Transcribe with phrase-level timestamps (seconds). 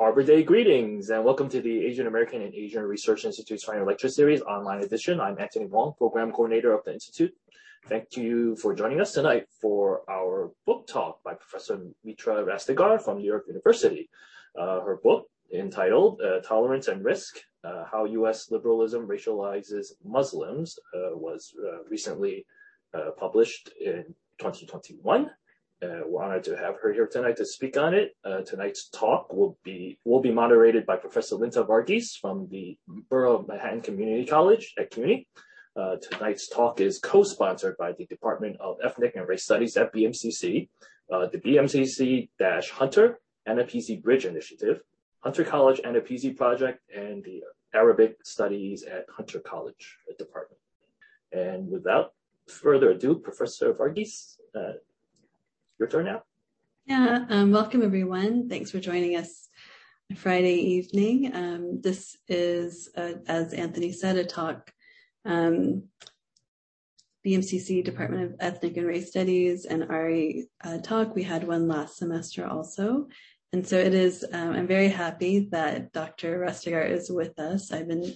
[0.00, 4.08] Arbor Day greetings and welcome to the Asian American and Asian Research Institute's final lecture
[4.08, 5.18] series online edition.
[5.20, 7.34] I'm Anthony Wong, program coordinator of the Institute.
[7.88, 13.18] Thank you for joining us tonight for our book talk by Professor Mitra Rastegar from
[13.18, 14.08] New York University.
[14.56, 18.52] Uh, her book entitled uh, Tolerance and Risk, uh, How U.S.
[18.52, 22.46] Liberalism Racializes Muslims uh, was uh, recently
[22.94, 25.28] uh, published in 2021.
[25.80, 28.16] Uh, we're honored to have her here tonight to speak on it.
[28.24, 32.76] Uh, tonight's talk will be will be moderated by Professor Linta Varghese from the
[33.08, 35.28] Borough of Manhattan Community College at CUNY.
[35.76, 40.68] Uh, tonight's talk is co-sponsored by the Department of Ethnic and Race Studies at BMCC,
[41.12, 44.80] uh, the BMCC-Hunter AANAPISI Bridge Initiative,
[45.20, 50.60] Hunter College AANAPISI Project, and the Arabic Studies at Hunter College Department.
[51.30, 52.14] And without
[52.48, 54.72] further ado, Professor Varghese, uh,
[55.78, 56.22] your turn now.
[56.86, 58.48] Yeah, um, welcome everyone.
[58.48, 59.48] Thanks for joining us
[60.16, 61.34] Friday evening.
[61.34, 64.72] Um, this is, uh, as Anthony said, a talk.
[65.24, 65.84] Um,
[67.26, 71.14] BMCC Department of Ethnic and Race Studies and ARI uh, talk.
[71.14, 73.08] We had one last semester also.
[73.52, 76.40] And so it is, um, I'm very happy that Dr.
[76.40, 77.70] Rastegar is with us.
[77.70, 78.14] I've been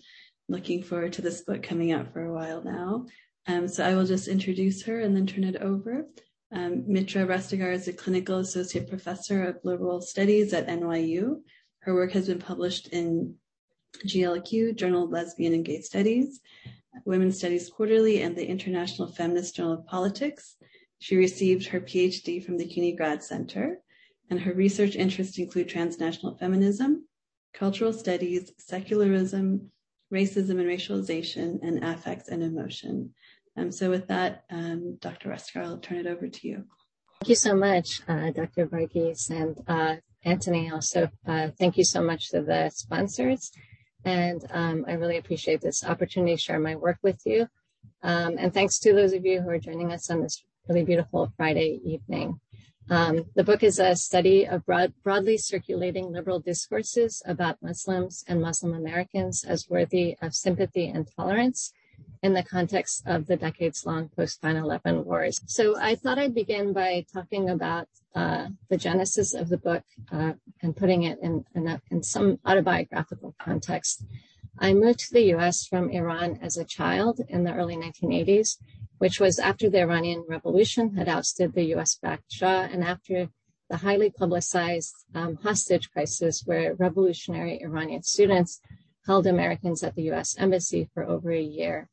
[0.49, 3.07] looking forward to this book coming out for a while now.
[3.47, 6.07] Um, so I will just introduce her and then turn it over.
[6.53, 11.41] Um, Mitra Rastegar is a clinical associate professor of liberal studies at NYU.
[11.81, 13.37] Her work has been published in
[14.07, 16.41] GLQ, Journal of Lesbian and Gay Studies,
[17.07, 20.57] Women's Studies Quarterly, and the International Feminist Journal of Politics.
[20.99, 23.79] She received her PhD from the CUNY Grad Center,
[24.29, 27.07] and her research interests include transnational feminism,
[27.55, 29.71] cultural studies, secularism,
[30.13, 33.15] racism and racialization, and affects and emotion.
[33.57, 35.29] Um, so with that, um, Dr.
[35.29, 36.65] Rastegar, I'll turn it over to you.
[37.21, 38.67] Thank you so much, uh, Dr.
[38.67, 40.71] Varghese and uh, Anthony.
[40.71, 43.53] Also, uh, thank you so much to the sponsors.
[44.05, 47.47] And um, I really appreciate this opportunity to share my work with you.
[48.03, 51.81] And thanks to those of you who are joining us on this really beautiful Friday
[51.85, 52.41] evening.
[52.89, 58.75] The book is a study of broad, broadly circulating liberal discourses about Muslims and Muslim
[58.75, 61.73] Americans as worthy of sympathy and tolerance
[62.23, 65.41] in the context of the decades long post 9 11 wars.
[65.47, 70.33] So I thought I'd begin by talking about uh, the genesis of the book uh,
[70.63, 74.05] and putting it in, in, a, in some autobiographical context.
[74.59, 78.59] I moved to the US from Iran as a child in the early 1980s,
[78.99, 83.29] which was after the Iranian Revolution had ousted the US backed Shah and after
[83.71, 88.61] the highly publicized um, hostage crisis where revolutionary Iranian students
[89.07, 91.89] held Americans at the US Embassy for over a year.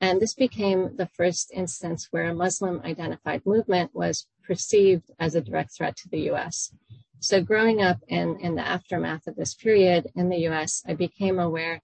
[0.00, 5.40] And this became the first instance where a Muslim identified movement was perceived as a
[5.40, 6.72] direct threat to the US.
[7.20, 11.38] So growing up in, in the aftermath of this period in the US, I became
[11.38, 11.82] aware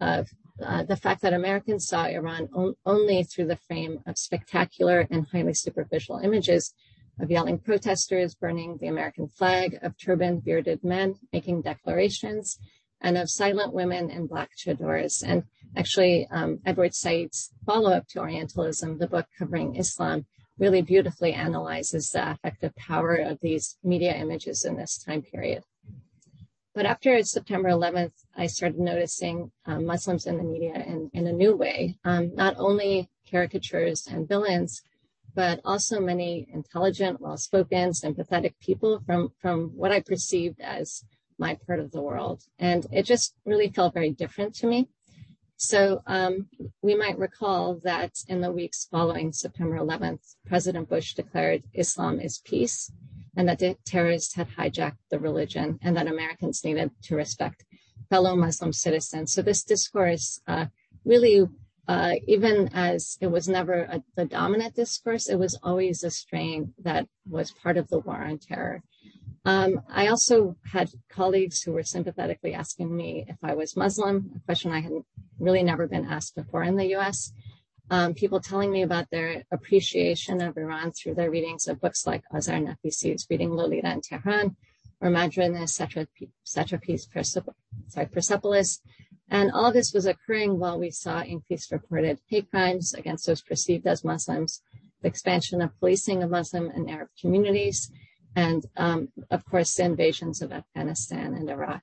[0.00, 0.28] of
[0.62, 5.26] uh, the fact that Americans saw Iran on, only through the frame of spectacular and
[5.26, 6.74] highly superficial images
[7.18, 12.58] of yelling protesters burning the American flag, of turbaned bearded men making declarations,
[13.04, 15.22] and of silent women and black chadors.
[15.22, 15.44] And
[15.76, 20.24] actually, um, Edward Said's follow-up to Orientalism, the book covering Islam,
[20.58, 25.62] really beautifully analyzes the affective power of these media images in this time period.
[26.74, 31.32] But after September 11th, I started noticing um, Muslims in the media in, in a
[31.32, 34.82] new way, um, not only caricatures and villains,
[35.34, 41.04] but also many intelligent, well-spoken, sympathetic people from, from what I perceived as
[41.38, 42.42] my part of the world.
[42.58, 44.88] And it just really felt very different to me.
[45.56, 46.48] So um,
[46.82, 52.38] we might recall that in the weeks following September 11th, President Bush declared Islam is
[52.44, 52.92] peace
[53.36, 57.64] and that the terrorists had hijacked the religion and that Americans needed to respect
[58.10, 59.32] fellow Muslim citizens.
[59.32, 60.66] So this discourse uh,
[61.04, 61.46] really,
[61.88, 66.74] uh, even as it was never a, the dominant discourse, it was always a strain
[66.82, 68.82] that was part of the war on terror.
[69.44, 74.40] Um, I also had colleagues who were sympathetically asking me if I was Muslim, a
[74.40, 74.92] question I had
[75.38, 77.32] really never been asked before in the US.
[77.90, 82.22] Um, people telling me about their appreciation of Iran through their readings of books like
[82.34, 84.56] Azar Nafisi's Reading Lolita in Tehran
[85.02, 88.80] or Marjane's Satrapi's Persepolis.
[89.28, 93.86] And all this was occurring while we saw increased reported hate crimes against those perceived
[93.86, 94.62] as Muslims,
[95.02, 97.90] the expansion of policing of Muslim and Arab communities,
[98.36, 101.82] and um, of course the invasions of Afghanistan and Iraq.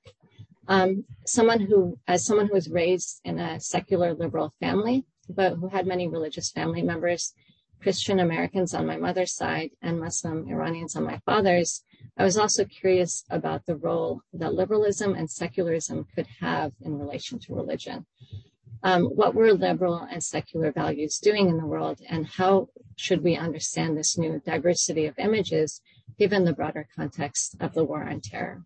[0.68, 5.68] Um, someone who, as someone who was raised in a secular liberal family, but who
[5.68, 7.34] had many religious family members,
[7.80, 11.82] Christian Americans on my mother's side and Muslim Iranians on my father's,
[12.16, 17.40] I was also curious about the role that liberalism and secularism could have in relation
[17.40, 18.06] to religion.
[18.84, 23.36] Um, what were liberal and secular values doing in the world, and how should we
[23.36, 25.80] understand this new diversity of images
[26.18, 28.64] given the broader context of the war on terror?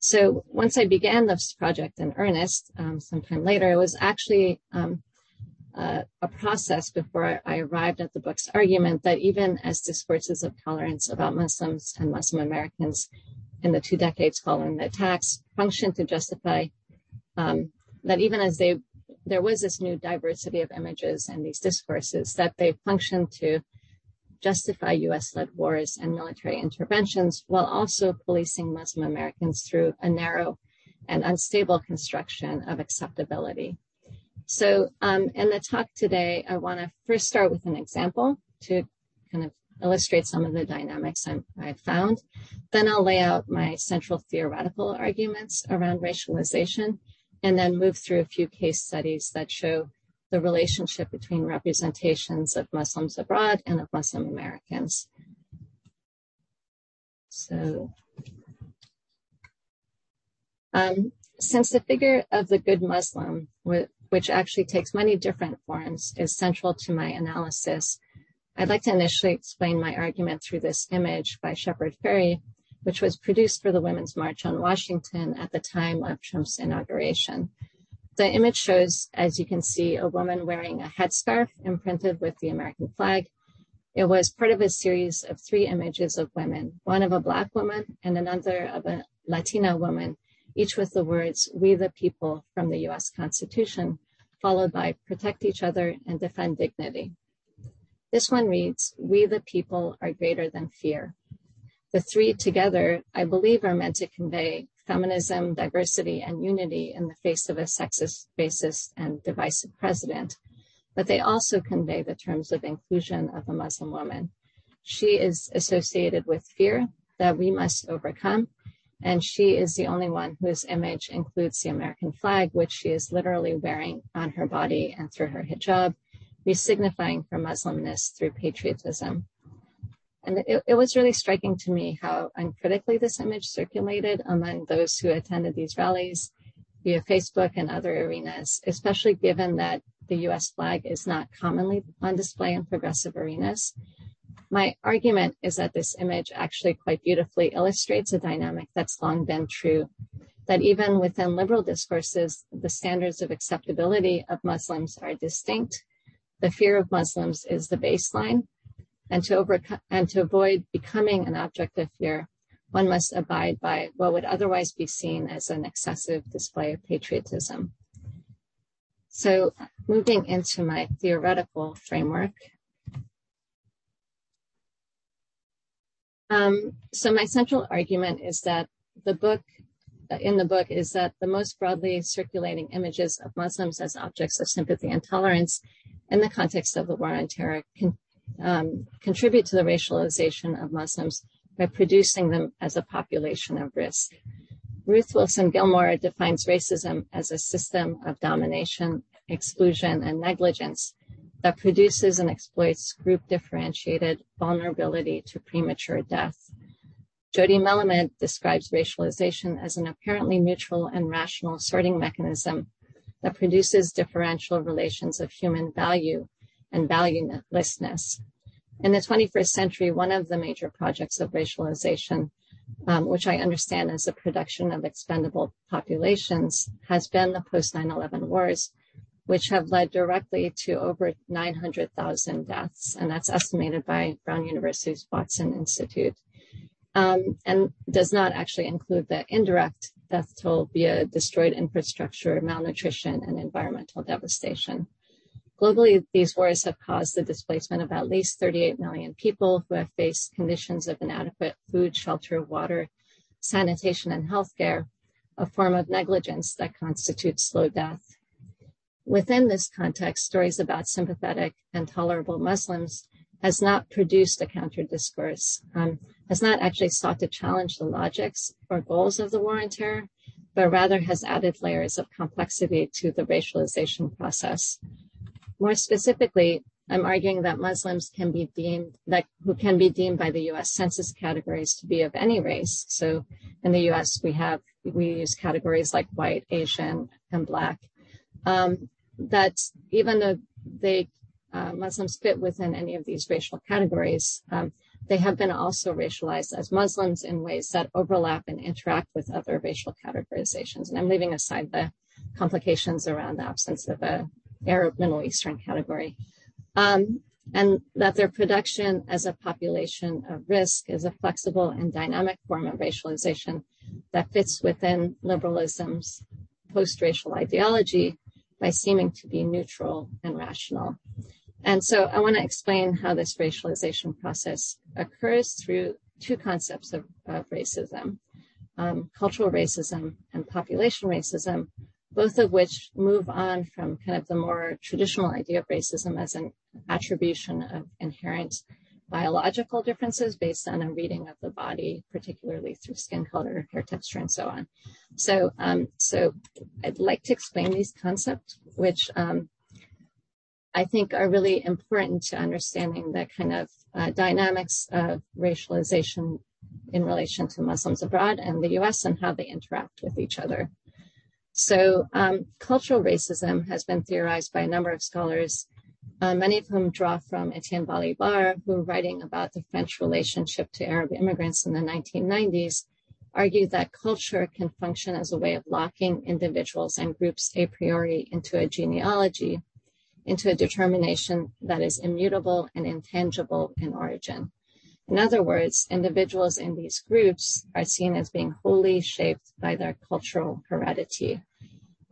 [0.00, 5.02] So once I began this project in earnest, um, sometime later, it was actually um,
[5.74, 10.54] uh, a process before I arrived at the book's argument that even as discourses of
[10.62, 13.08] tolerance about Muslims and Muslim Americans
[13.62, 16.66] in the two decades following the attacks functioned to justify
[17.36, 17.72] um,
[18.04, 18.80] that even as they
[19.26, 23.60] there was this new diversity of images and these discourses that they functioned to
[24.42, 30.58] justify US led wars and military interventions while also policing Muslim Americans through a narrow
[31.08, 33.78] and unstable construction of acceptability.
[34.46, 38.82] So, um, in the talk today, I want to first start with an example to
[39.30, 39.52] kind of
[39.82, 42.22] illustrate some of the dynamics i have found.
[42.72, 46.98] Then I'll lay out my central theoretical arguments around racialization,
[47.42, 49.90] and then move through a few case studies that show
[50.30, 55.08] the relationship between representations of Muslims abroad and of Muslim Americans.
[57.28, 57.92] So,
[60.72, 66.36] um, since the figure of the good Muslim, which actually takes many different forms, is
[66.36, 67.98] central to my analysis,
[68.56, 72.42] I'd like to initially explain my argument through this image by Shepard Fairey,
[72.82, 77.50] which was produced for the Women's March on Washington at the time of Trump's inauguration.
[78.18, 82.48] The image shows, as you can see, a woman wearing a headscarf imprinted with the
[82.48, 83.28] American flag.
[83.94, 87.54] It was part of a series of three images of women, one of a Black
[87.54, 90.16] woman and another of a Latina woman,
[90.56, 94.00] each with the words, We the People from the US Constitution,
[94.42, 97.12] followed by Protect each other and defend dignity.
[98.10, 101.14] This one reads, We the people are greater than fear.
[101.92, 107.14] The three together, I believe, are meant to convey feminism, diversity, and unity in the
[107.22, 110.34] face of a sexist, racist, and divisive president.
[110.96, 114.30] But they also convey the terms of inclusion of a Muslim woman.
[114.82, 116.88] She is associated with fear
[117.18, 118.48] that we must overcome,
[119.02, 123.12] and she is the only one whose image includes the American flag, which she is
[123.12, 125.94] literally wearing on her body and through her hijab,
[126.46, 129.26] re-signifying her Muslimness through patriotism.
[130.24, 134.98] And it, it, was really striking to me how uncritically this image circulated among those
[134.98, 136.32] who attended these rallies
[136.82, 142.16] via Facebook and other arenas, especially given that the US flag is not commonly on
[142.16, 143.74] display in progressive arenas.
[144.50, 149.46] My argument is that this image actually quite beautifully illustrates a dynamic that's long been
[149.46, 149.90] true.
[150.46, 155.84] That even within liberal discourses, the standards of acceptability of Muslims are distinct.
[156.40, 158.46] The fear of Muslims is the baseline,
[159.10, 162.28] and to overcome and to avoid becoming an object of fear,
[162.70, 167.72] one must abide by what would otherwise be seen as an excessive display of patriotism.
[169.08, 169.54] So,
[169.88, 172.32] moving into my theoretical framework.
[176.30, 178.68] Um, so, my central argument is that
[179.06, 179.40] the book,
[180.20, 184.48] in the book, is that the most broadly circulating images of Muslims as objects of
[184.48, 185.62] sympathy and tolerance
[186.10, 187.96] in the context of the war on terror can
[188.42, 191.24] um, contribute to the racialization of Muslims
[191.56, 194.12] by producing them as a population of risk.
[194.86, 200.94] Ruth Wilson Gilmore defines racism as a system of domination, exclusion, and negligence
[201.42, 206.50] that produces and exploits group differentiated vulnerability to premature death.
[207.34, 212.68] Jodi Melamed describes racialization as an apparently neutral and rational sorting mechanism
[213.22, 216.28] that produces differential relations of human value
[216.72, 218.20] and valuelessness.
[218.80, 222.30] In the 21st century, one of the major projects of racialization,
[222.86, 227.90] um, which I understand as the production of expendable populations, has been the post 9
[227.90, 228.72] 11 wars,
[229.26, 235.54] which have led directly to over 900,000 deaths, and that's estimated by Brown University's Watson
[235.54, 236.14] Institute.
[236.94, 243.38] Um, and does not actually include the indirect death toll via destroyed infrastructure, malnutrition, and
[243.38, 244.86] environmental devastation.
[245.60, 249.90] Globally, these wars have caused the displacement of at least 38 million people who have
[249.96, 252.88] faced conditions of inadequate food, shelter, water,
[253.40, 254.86] sanitation, and healthcare,
[255.36, 258.16] a form of negligence that constitutes slow death.
[259.04, 263.08] Within this context, stories about sympathetic and tolerable Muslims
[263.42, 265.98] has not produced a counter discourse, um,
[266.28, 270.08] has not actually sought to challenge the logics or goals of the war on terror,
[270.54, 274.78] but rather has added layers of complexity to the racialization process.
[275.60, 280.30] More specifically, I'm arguing that Muslims can be deemed that who can be deemed by
[280.30, 280.70] the U.S.
[280.70, 282.86] Census categories to be of any race.
[282.88, 283.26] So
[283.62, 284.20] in the U.S.
[284.22, 287.78] we have we use categories like white, Asian, and black.
[288.46, 288.88] Um,
[289.18, 289.58] that
[289.90, 290.38] even though
[290.80, 291.08] they
[291.52, 294.72] uh, Muslims fit within any of these racial categories, um,
[295.08, 299.58] they have been also racialized as Muslims in ways that overlap and interact with other
[299.62, 300.88] racial categorizations.
[300.88, 301.92] And I'm leaving aside the
[302.36, 304.28] complications around the absence of a
[304.66, 306.16] Arab Middle Eastern category.
[306.76, 307.20] Um,
[307.54, 312.66] and that their production as a population of risk is a flexible and dynamic form
[312.66, 313.62] of racialization
[314.12, 316.22] that fits within liberalism's
[316.72, 318.18] post-racial ideology
[318.60, 320.96] by seeming to be neutral and rational.
[321.64, 327.04] And so I want to explain how this racialization process occurs through two concepts of,
[327.26, 328.18] of racism,
[328.76, 331.68] um, cultural racism and population racism,
[332.10, 336.34] both of which move on from kind of the more traditional idea of racism as
[336.34, 336.52] an
[336.88, 338.54] attribution of inherent
[339.08, 344.18] biological differences based on a reading of the body, particularly through skin color, hair texture,
[344.18, 344.66] and so on.
[345.16, 346.34] So, um, so
[346.84, 349.48] I'd like to explain these concepts, which um,
[350.74, 356.40] I think are really important to understanding the kind of uh, dynamics of racialization
[356.92, 360.70] in relation to Muslims abroad and the US and how they interact with each other.
[361.60, 365.66] So, um, cultural racism has been theorized by a number of scholars,
[366.20, 370.88] uh, many of whom draw from Etienne Balibar, who, writing about the French relationship to
[370.88, 372.84] Arab immigrants in the 1990s,
[373.34, 378.28] argued that culture can function as a way of locking individuals and groups a priori
[378.30, 379.60] into a genealogy
[380.24, 384.52] into a determination that is immutable and intangible in origin.
[385.08, 389.96] In other words, individuals in these groups are seen as being wholly shaped by their
[390.06, 391.42] cultural heredity.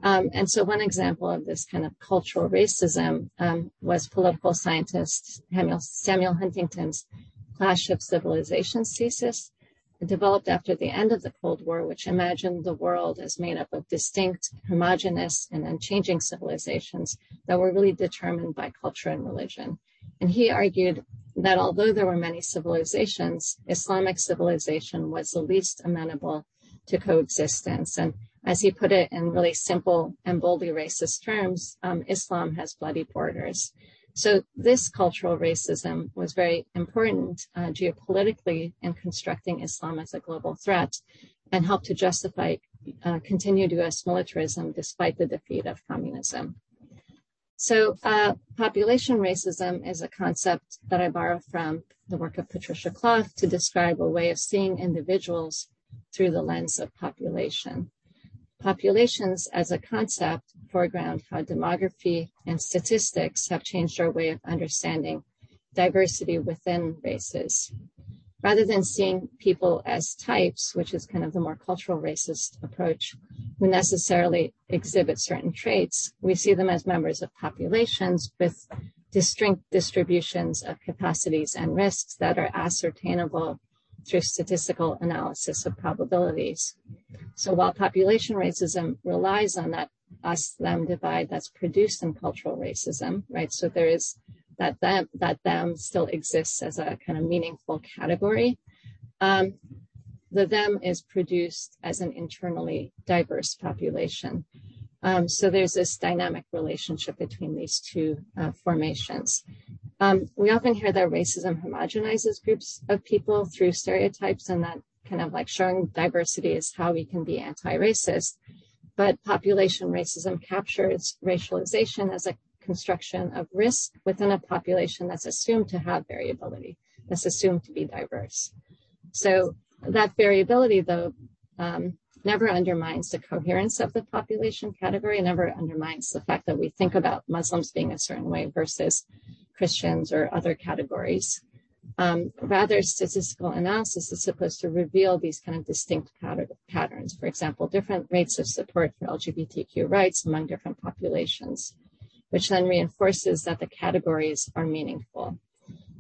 [0.03, 5.43] Um, and so, one example of this kind of cultural racism um, was political scientist
[5.53, 7.07] Samuel, Samuel Huntington's
[7.57, 9.53] Clash of Civilizations thesis,
[10.05, 13.73] developed after the end of the Cold War, which imagined the world as made up
[13.73, 19.79] of distinct, homogenous, and unchanging civilizations that were really determined by culture and religion.
[20.21, 21.05] And he argued
[21.37, 26.47] that although there were many civilizations, Islamic civilization was the least amenable
[26.87, 27.99] to coexistence.
[27.99, 28.15] And
[28.45, 33.03] as he put it in really simple and boldly racist terms, um, Islam has bloody
[33.03, 33.73] borders.
[34.15, 40.55] So this cultural racism was very important uh, geopolitically in constructing Islam as a global
[40.55, 40.97] threat
[41.53, 42.57] and helped to justify
[43.05, 44.07] uh, continued U.S.
[44.07, 46.57] militarism despite the defeat of communism.
[47.57, 52.91] So uh, population racism is a concept that I borrow from the work of Patricia
[52.91, 55.69] Clough to describe a way of seeing individuals
[56.15, 57.91] through the lens of population.
[58.61, 65.25] Populations as a concept foreground how demography and statistics have changed our way of understanding
[65.73, 67.73] diversity within races.
[68.43, 73.15] Rather than seeing people as types, which is kind of the more cultural racist approach,
[73.59, 78.67] who necessarily exhibit certain traits, we see them as members of populations with
[79.13, 83.59] distinct distributions of capacities and risks that are ascertainable
[84.07, 86.77] through statistical analysis of probabilities.
[87.35, 89.91] So while population racism relies on that
[90.23, 93.53] us them divide that's produced in cultural racism, right?
[93.53, 94.19] So there is
[94.59, 98.59] that them that them still exists as a kind of meaningful category.
[99.21, 99.55] Um,
[100.37, 104.45] the them is produced as an internally diverse population.
[105.03, 109.45] Um, so there's this dynamic relationship between these two uh, formations.
[109.99, 114.79] Um, we often hear that racism homogenizes groups of people through stereotypes and that
[115.09, 118.37] kind of like showing diversity is how we can be anti-racist.
[118.95, 125.69] But population racism captures racialization as a construction of risk within a population that's assumed
[125.71, 126.77] to have variability,
[127.09, 128.53] that's assumed to be diverse.
[129.13, 129.55] So
[129.91, 131.13] that variability, though,
[131.59, 136.71] um, never undermines the coherence of the population category, never undermines the fact that we
[136.71, 139.07] think about Muslims being a certain way versus
[139.57, 141.41] Christians or other categories.
[141.99, 147.17] Um, rather, statistical analysis is supposed to reveal these kind of distinct pattern, patterns.
[147.17, 151.75] For example, different rates of support for LGBTQ rights among different populations,
[152.31, 155.39] which then reinforces that the categories are meaningful.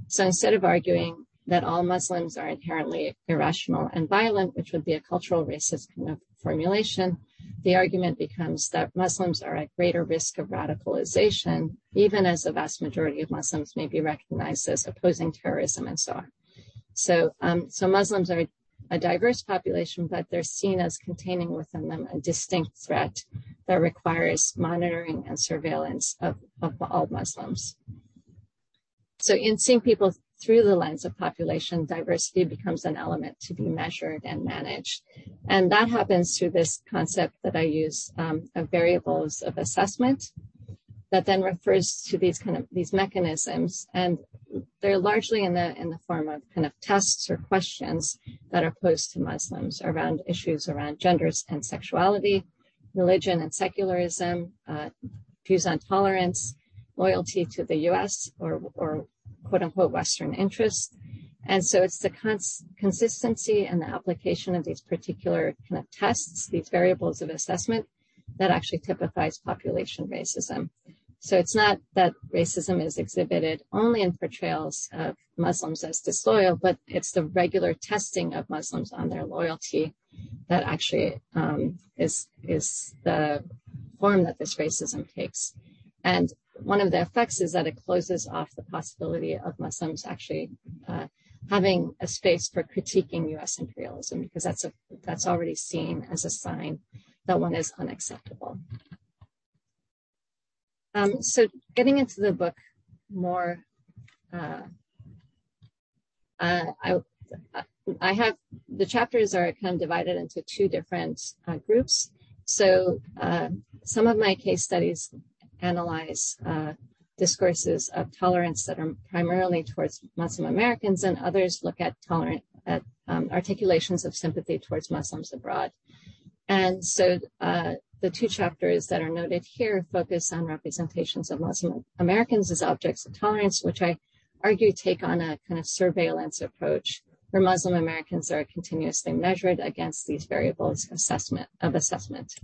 [0.08, 4.94] So instead of arguing that all Muslims are inherently irrational and violent, which would be
[4.94, 7.18] a cultural racist kind of formulation,
[7.62, 12.82] the argument becomes that Muslims are at greater risk of radicalization, even as the vast
[12.82, 16.32] majority of Muslims may be recognized as opposing terrorism and so on.
[16.94, 18.46] So, um, so Muslims are
[18.90, 23.24] a diverse population, but they're seen as containing within them a distinct threat
[23.66, 27.76] that requires monitoring and surveillance of, of all Muslims.
[29.18, 33.68] So in seeing people through the lens of population, diversity becomes an element to be
[33.68, 35.02] measured and managed.
[35.48, 40.32] And that happens through this concept that I use um, of variables of assessment
[41.12, 44.18] that then refers to these kind of these mechanisms and
[44.80, 48.18] they're largely in the in the form of kind of tests or questions
[48.50, 52.44] that are posed to Muslims around issues around genders and sexuality,
[52.94, 54.90] religion and secularism, uh,
[55.46, 56.56] views on tolerance,
[56.96, 58.30] loyalty to the U.S.
[58.38, 59.06] or or
[59.48, 60.94] quote unquote Western interests.
[61.48, 66.48] And so it's the cons- consistency and the application of these particular kind of tests,
[66.48, 67.86] these variables of assessment
[68.38, 70.70] that actually typifies population racism.
[71.18, 76.78] So it's not that racism is exhibited only in portrayals of Muslims as disloyal, but
[76.86, 79.94] it's the regular testing of Muslims on their loyalty
[80.48, 83.44] that actually um, is is the
[83.98, 85.54] form that this racism takes.
[86.04, 90.50] And one of the effects is that it closes off the possibility of Muslims actually
[90.88, 91.06] uh,
[91.50, 93.58] having a space for critiquing U.S.
[93.58, 94.72] imperialism because that's a
[95.02, 96.80] that's already seen as a sign
[97.26, 98.58] that one is unacceptable.
[100.94, 102.56] Um, so getting into the book
[103.12, 103.58] more,
[104.32, 104.62] uh,
[106.40, 107.00] uh, I,
[108.00, 108.36] I have
[108.68, 112.10] the chapters are kind of divided into two different uh, groups.
[112.44, 113.50] So uh,
[113.84, 115.12] some of my case studies
[115.60, 116.72] analyze uh,
[117.18, 122.82] discourses of tolerance that are primarily towards Muslim Americans, and others look at tolerant at
[123.08, 125.72] um, articulations of sympathy towards Muslims abroad.
[126.48, 131.84] And so uh, the two chapters that are noted here focus on representations of Muslim
[131.98, 133.98] Americans as objects of tolerance, which I
[134.44, 140.06] argue take on a kind of surveillance approach where Muslim Americans are continuously measured against
[140.06, 142.34] these variables assessment of assessment.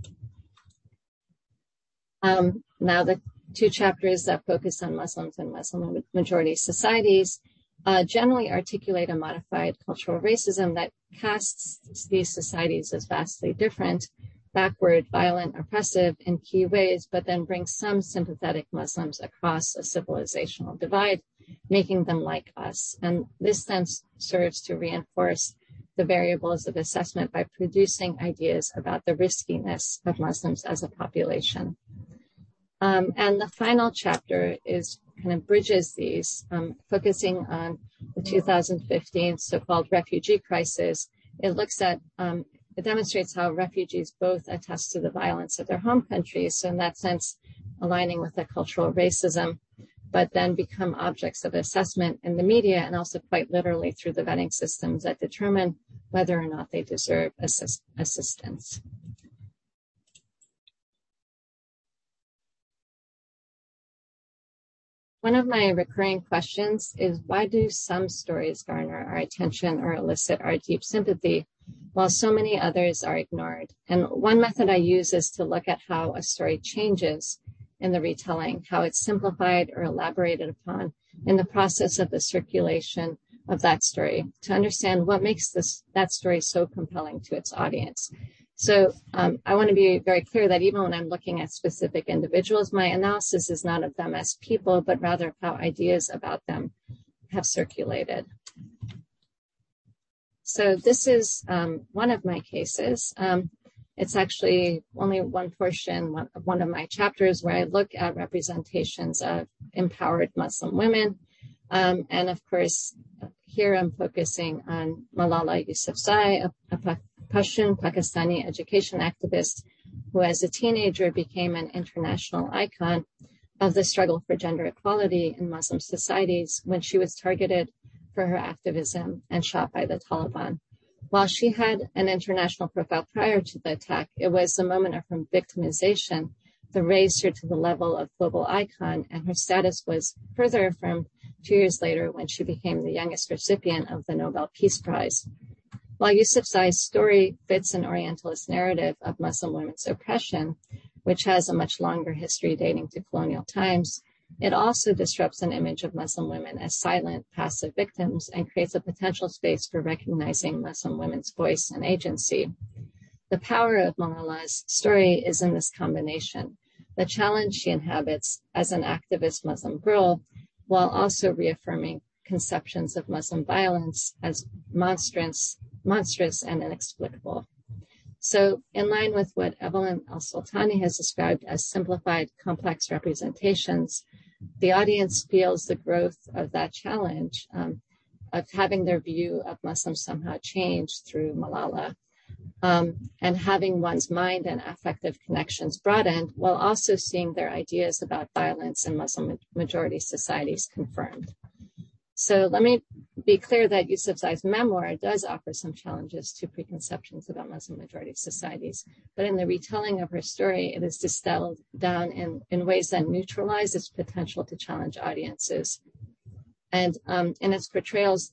[2.23, 3.21] Um, now, the
[3.53, 7.39] two chapters that focus on Muslims and Muslim majority societies
[7.85, 14.05] uh, generally articulate a modified cultural racism that casts these societies as vastly different
[14.53, 20.79] backward, violent, oppressive in key ways, but then brings some sympathetic Muslims across a civilizational
[20.79, 21.21] divide,
[21.69, 22.95] making them like us.
[23.01, 23.85] And this then
[24.17, 25.55] serves to reinforce
[25.97, 31.75] the variables of assessment by producing ideas about the riskiness of Muslims as a population.
[32.83, 37.79] Um, and the final chapter is kind of bridges these, um, focusing on
[38.13, 41.07] the 2015 so-called refugee crisis.
[41.39, 42.43] It looks at um,
[42.75, 46.77] it demonstrates how refugees both attest to the violence of their home countries, so in
[46.77, 47.37] that sense,
[47.81, 49.59] aligning with the cultural racism,
[50.11, 54.23] but then become objects of assessment in the media and also quite literally through the
[54.23, 55.77] vetting systems that determine
[56.09, 58.81] whether or not they deserve assist- assistance.
[65.23, 70.41] One of my recurring questions is why do some stories garner our attention or elicit
[70.41, 71.47] our deep sympathy
[71.93, 73.71] while so many others are ignored.
[73.87, 77.39] And one method I use is to look at how a story changes
[77.79, 80.91] in the retelling, how it's simplified or elaborated upon
[81.25, 86.11] in the process of the circulation of that story to understand what makes this that
[86.11, 88.11] story so compelling to its audience.
[88.55, 92.05] So um, I want to be very clear that even when I'm looking at specific
[92.07, 96.71] individuals, my analysis is not of them as people, but rather how ideas about them
[97.31, 98.25] have circulated.
[100.43, 103.13] So this is um, one of my cases.
[103.17, 103.49] Um,
[103.95, 109.21] it's actually only one portion one, one of my chapters where I look at representations
[109.21, 111.19] of empowered Muslim women.
[111.69, 112.95] Um, and of course,
[113.45, 116.77] here I'm focusing on Malala Yousafzai, a, a
[117.33, 119.63] Pashtun Pakistani education activist
[120.11, 123.05] who as a teenager became an international icon
[123.59, 127.69] of the struggle for gender equality in Muslim societies when she was targeted
[128.13, 130.59] for her activism and shot by the Taliban.
[131.09, 135.03] While she had an international profile prior to the attack, it was the moment of
[135.09, 136.33] her victimization
[136.71, 141.07] that raised her to the level of global icon, and her status was further affirmed
[141.43, 145.27] two years later when she became the youngest recipient of the Nobel Peace Prize.
[145.97, 150.55] While Yousafzai's story fits an Orientalist narrative of Muslim women's oppression,
[151.03, 154.01] which has a much longer history dating to colonial times,
[154.41, 158.81] it also disrupts an image of Muslim women as silent, passive victims and creates a
[158.81, 162.51] potential space for recognizing Muslim women's voice and agency.
[163.29, 166.57] The power of Malala's story is in this combination.
[166.97, 170.21] The challenge she inhabits as an activist Muslim girl,
[170.67, 177.47] while also reaffirming conceptions of Muslim violence as monstrous, monstrous and inexplicable.
[178.19, 184.05] So, in line with what Evelyn Alsultany has described as simplified, complex representations,
[184.59, 187.81] the audience feels the growth of that challenge um,
[188.31, 191.95] of having their view of Muslims somehow change through Malala.
[192.61, 198.29] Um, and having one's mind and affective connections broadened while also seeing their ideas about
[198.33, 201.33] violence in Muslim majority societies confirmed.
[202.15, 202.83] So let me
[203.25, 208.85] be clear that Yousafzai's memoir does offer some challenges to preconceptions about Muslim majority societies,
[209.15, 213.07] but in the retelling of her story, it is distilled down in, in ways that
[213.07, 215.81] neutralize its potential to challenge audiences.
[216.71, 218.31] And um, in its portrayals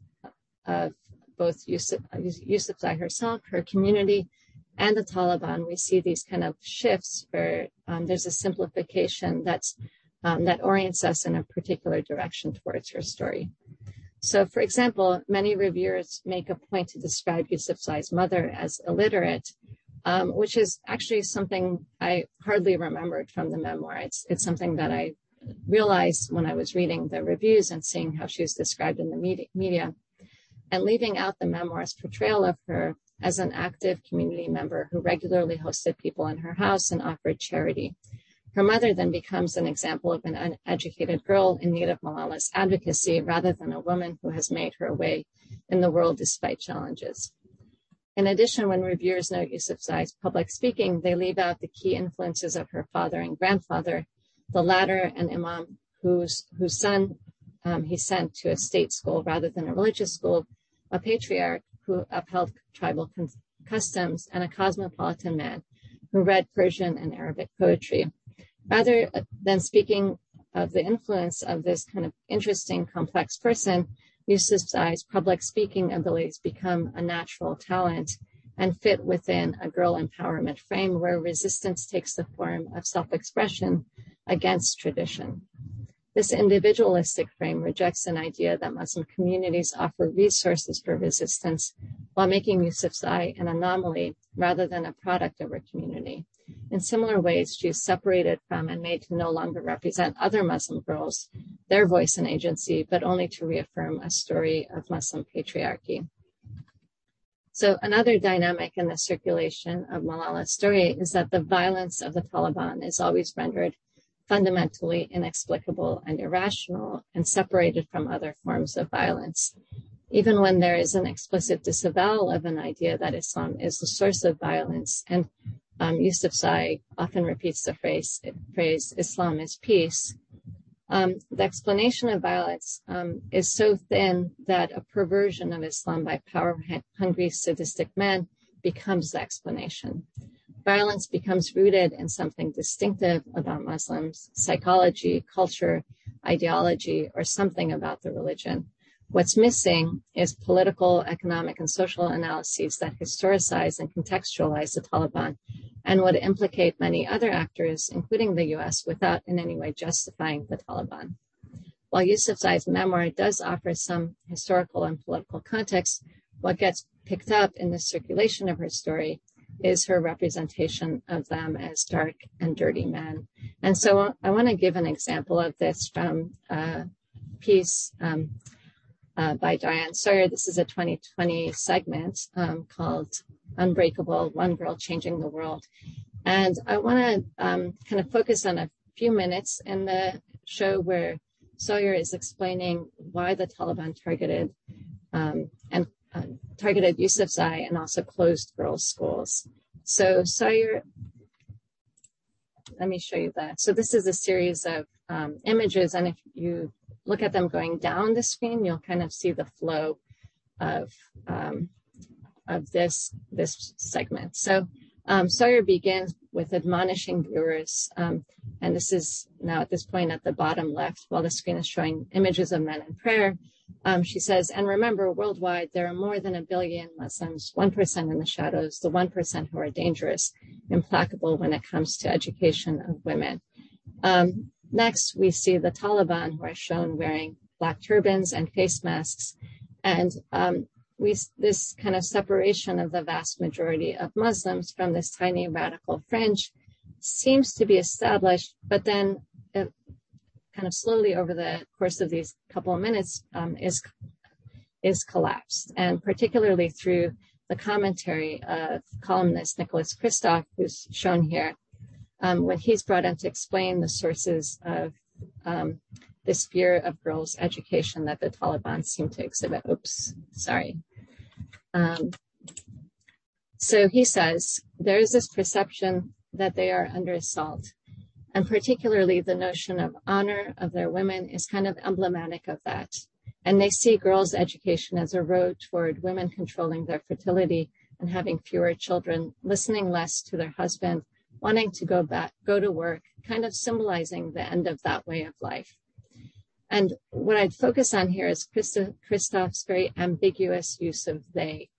[0.67, 0.93] of
[1.39, 4.29] both Yusuf, Yousafzai herself, her community,
[4.77, 9.77] and the Taliban, we see these kind of shifts where um, there's a simplification that's
[10.23, 13.51] um, that orients us in a particular direction towards her story.
[14.21, 19.49] So, for example, many reviewers make a point to describe Yousafzai's mother as illiterate,
[20.05, 23.97] um, which is actually something I hardly remembered from the memoir.
[23.97, 25.15] It's, it's something that I
[25.67, 29.47] realized when I was reading the reviews and seeing how she was described in the
[29.55, 29.95] media,
[30.71, 35.59] and leaving out the memoir's portrayal of her as an active community member who regularly
[35.59, 37.95] hosted people in her house and offered charity.
[38.55, 40.35] Her mother then becomes an example of an
[40.67, 44.93] uneducated girl in need of Malala's advocacy rather than a woman who has made her
[44.93, 45.25] way
[45.69, 47.33] in the world despite challenges.
[48.17, 52.71] In addition, when reviewers note Yousafzai's public speaking, they leave out the key influences of
[52.71, 54.07] her father and grandfather,
[54.53, 57.19] the latter an imam whose, whose son
[57.65, 60.47] um, he sent to a state school rather than a religious school,
[60.91, 63.11] a patriarch who upheld tribal
[63.65, 65.63] customs, and a cosmopolitan man
[66.11, 68.11] who read Persian and Arabic poetry.
[68.69, 69.11] Rather
[69.43, 70.19] than speaking
[70.55, 73.89] of the influence of this kind of interesting, complex person,
[74.29, 78.19] Yousafzai's public speaking abilities become a natural talent
[78.59, 83.85] and fit within a girl empowerment frame where resistance takes the form of self-expression
[84.27, 85.43] against tradition.
[86.13, 91.73] This individualistic frame rejects an idea that Muslim communities offer resources for resistance
[92.15, 96.27] while making Yousafzai an anomaly rather than a product of her community.
[96.73, 100.81] In similar ways, she is separated from and made to no longer represent other Muslim
[100.81, 101.29] girls,
[101.69, 106.09] their voice and agency, but only to reaffirm a story of Muslim patriarchy.
[107.53, 112.23] So another dynamic in the circulation of Malala's story is that the violence of the
[112.23, 113.77] Taliban is always rendered
[114.31, 119.57] fundamentally inexplicable and irrational and separated from other forms of violence.
[120.13, 124.23] Even when there is an explicit disavowal of an idea that Islam is the source
[124.23, 125.29] of violence and
[125.81, 128.21] um, Yousafzai often repeats the phrase,
[128.55, 130.15] phrase Islam is peace.
[130.89, 136.21] Um, the explanation of violence um, is so thin that a perversion of Islam by
[136.31, 136.57] power
[137.01, 138.29] hungry, sadistic men
[138.63, 140.07] becomes the explanation.
[140.65, 145.83] Violence becomes rooted in something distinctive about Muslims, psychology, culture,
[146.27, 148.67] ideology, or something about the religion.
[149.09, 155.39] What's missing is political, economic, and social analyses that historicize and contextualize the Taliban
[155.85, 160.59] and would implicate many other actors, including the US, without in any way justifying the
[160.59, 161.15] Taliban.
[161.89, 166.05] While Yousafzai's memoir does offer some historical and political context,
[166.41, 169.21] what gets picked up in the circulation of her story
[169.63, 173.27] is her representation of them as dark and dirty men.
[173.63, 176.85] And so I want to give an example of this from a
[177.41, 178.31] piece um,
[179.17, 180.29] uh, by Diane Sawyer.
[180.29, 183.13] This is a 2020 segment um, called
[183.57, 185.65] Unbreakable One Girl Changing the World.
[186.25, 190.81] And I want to um, kind of focus on a few minutes in the show
[190.81, 191.19] where
[191.57, 194.55] Sawyer is explaining why the Taliban targeted
[195.13, 196.23] um, and uh,
[196.57, 199.49] targeted Yousafzai and also closed girls' schools.
[199.85, 200.83] So Sawyer,
[202.79, 203.61] let me show you that.
[203.61, 206.73] So this is a series of um, images, and if you
[207.05, 209.99] look at them going down the screen, you'll kind of see the flow
[210.61, 210.93] of
[211.27, 211.71] um,
[212.49, 214.37] of this this segment.
[214.37, 214.69] So
[215.07, 218.25] um, Sawyer begins with admonishing viewers, um,
[218.61, 221.67] and this is now at this point at the bottom left, while the screen is
[221.67, 223.37] showing images of men in prayer.
[223.85, 228.19] Um, she says, and remember, worldwide, there are more than a billion Muslims, 1% in
[228.19, 230.33] the shadows, the 1% who are dangerous,
[230.69, 233.41] implacable when it comes to education of women.
[234.03, 239.37] Um, Next, we see the Taliban who are shown wearing black turbans and face masks.
[239.83, 245.11] And um, we, this kind of separation of the vast majority of Muslims from this
[245.11, 246.53] tiny radical fringe
[247.01, 249.23] seems to be established, but then
[250.61, 253.83] kind of slowly over the course of these couple of minutes um, is
[254.83, 257.13] is collapsed, and particularly through
[257.49, 261.55] the commentary of columnist Nicholas Kristof, who's shown here,
[262.21, 264.93] um, when he's brought in to explain the sources of
[265.45, 265.81] um,
[266.25, 269.63] this fear of girls' education that the Taliban seem to exhibit.
[269.71, 270.77] Oops, sorry.
[271.73, 272.11] Um,
[273.59, 277.73] so he says there is this perception that they are under assault.
[278.35, 282.91] And particularly the notion of honor of their women is kind of emblematic of that.
[283.45, 288.39] And they see girls' education as a road toward women controlling their fertility and having
[288.39, 291.03] fewer children, listening less to their husband,
[291.41, 295.23] wanting to go back, go to work, kind of symbolizing the end of that way
[295.23, 295.77] of life.
[296.71, 301.71] And what I'd focus on here is Kristof's very ambiguous use of they,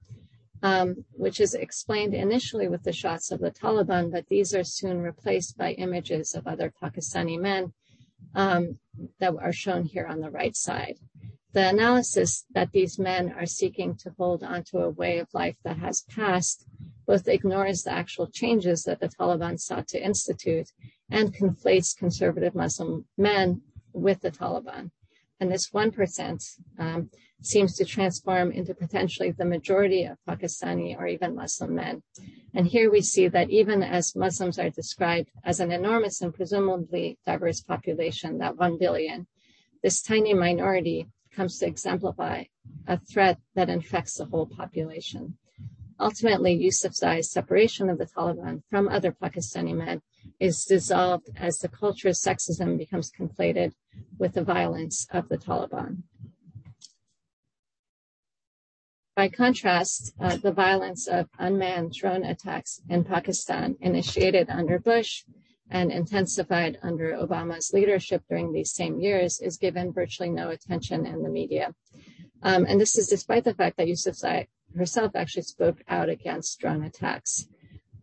[0.63, 5.01] um, which is explained initially with the shots of the Taliban, but these are soon
[5.01, 7.73] replaced by images of other Pakistani men
[8.35, 8.77] um,
[9.19, 10.97] that are shown here on the right side.
[11.53, 15.77] The analysis that these men are seeking to hold onto a way of life that
[15.77, 16.65] has passed
[17.05, 20.69] both ignores the actual changes that the Taliban sought to institute
[21.09, 24.91] and conflates conservative Muslim men with the Taliban.
[25.41, 27.09] And this 1% um,
[27.41, 32.03] seems to transform into potentially the majority of Pakistani or even Muslim men.
[32.53, 37.17] And here we see that even as Muslims are described as an enormous and presumably
[37.25, 39.27] diverse population, that 1 billion,
[39.81, 42.43] this tiny minority comes to exemplify
[42.87, 45.37] a threat that infects the whole population.
[45.99, 50.01] Ultimately, Yousafzai's separation of the Taliban from other Pakistani men
[50.39, 53.73] is dissolved as the culture of sexism becomes conflated
[54.17, 56.03] with the violence of the Taliban.
[59.21, 65.25] By contrast, uh, the violence of unmanned drone attacks in Pakistan, initiated under Bush
[65.69, 71.21] and intensified under Obama's leadership during these same years, is given virtually no attention in
[71.21, 71.75] the media.
[72.41, 76.83] Um, and this is despite the fact that Yousafzai herself actually spoke out against drone
[76.83, 77.45] attacks.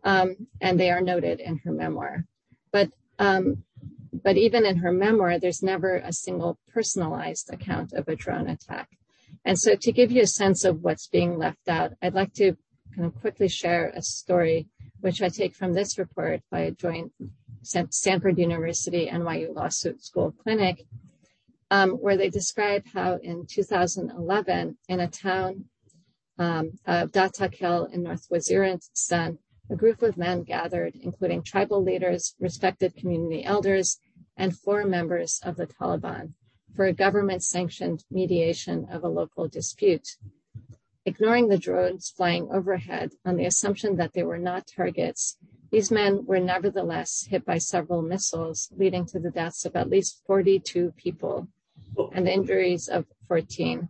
[0.05, 2.23] Um, and they are noted in her memoir.
[2.71, 2.91] But
[3.27, 3.65] um,
[4.13, 8.87] but even in her memoir, there's never a single personalized account of a drone attack.
[9.49, 12.55] And so to give you a sense of what's being left out, I'd like to
[12.95, 14.67] kind of quickly share a story
[14.99, 17.11] which I take from this report by a joint
[17.63, 20.85] Stanford University NYU Law School clinic,
[21.71, 25.65] um, where they describe how in 2011, in a town
[26.37, 32.35] um, of Datta Khel in North Waziristan, a group of men gathered, including tribal leaders,
[32.39, 33.97] respected community elders,
[34.37, 36.33] and four members of the Taliban
[36.75, 40.17] for a government sanctioned mediation of a local dispute.
[41.05, 45.37] Ignoring the drones flying overhead on the assumption that they were not targets,
[45.71, 50.21] these men were nevertheless hit by several missiles, leading to the deaths of at least
[50.25, 51.47] 42 people
[52.13, 53.89] and injuries of 14.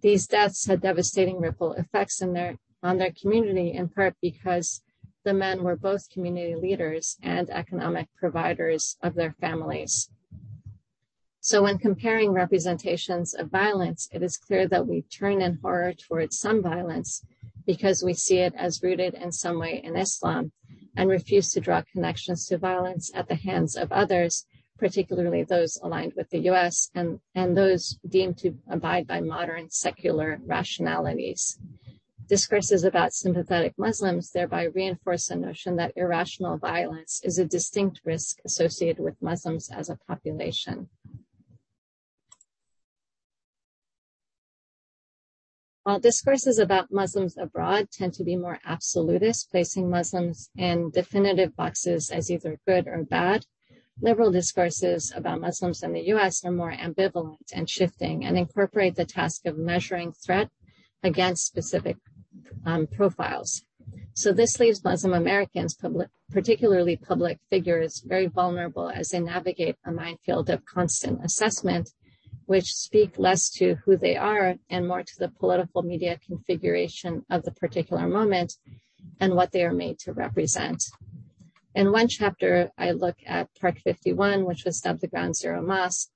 [0.00, 4.82] These deaths had devastating ripple effects their, on their community, in part because
[5.24, 10.10] the men were both community leaders and economic providers of their families.
[11.46, 16.38] So when comparing representations of violence, it is clear that we turn in horror towards
[16.38, 17.22] some violence
[17.66, 20.52] because we see it as rooted in some way in Islam
[20.96, 24.46] and refuse to draw connections to violence at the hands of others,
[24.78, 30.40] particularly those aligned with the US and, and those deemed to abide by modern secular
[30.46, 31.58] rationalities.
[32.26, 38.38] Discourses about sympathetic Muslims thereby reinforce the notion that irrational violence is a distinct risk
[38.46, 40.88] associated with Muslims as a population.
[45.84, 52.10] While discourses about Muslims abroad tend to be more absolutist, placing Muslims in definitive boxes
[52.10, 53.44] as either good or bad,
[54.00, 59.04] liberal discourses about Muslims in the US are more ambivalent and shifting and incorporate the
[59.04, 60.48] task of measuring threat
[61.02, 61.98] against specific
[62.64, 63.66] um, profiles.
[64.14, 69.92] So this leaves Muslim Americans, public, particularly public figures, very vulnerable as they navigate a
[69.92, 71.90] minefield of constant assessment
[72.46, 77.42] which speak less to who they are and more to the political media configuration of
[77.44, 78.54] the particular moment
[79.20, 80.84] and what they are made to represent.
[81.74, 86.08] In one chapter, I look at Park 51, which was dubbed the Ground Zero Mosque,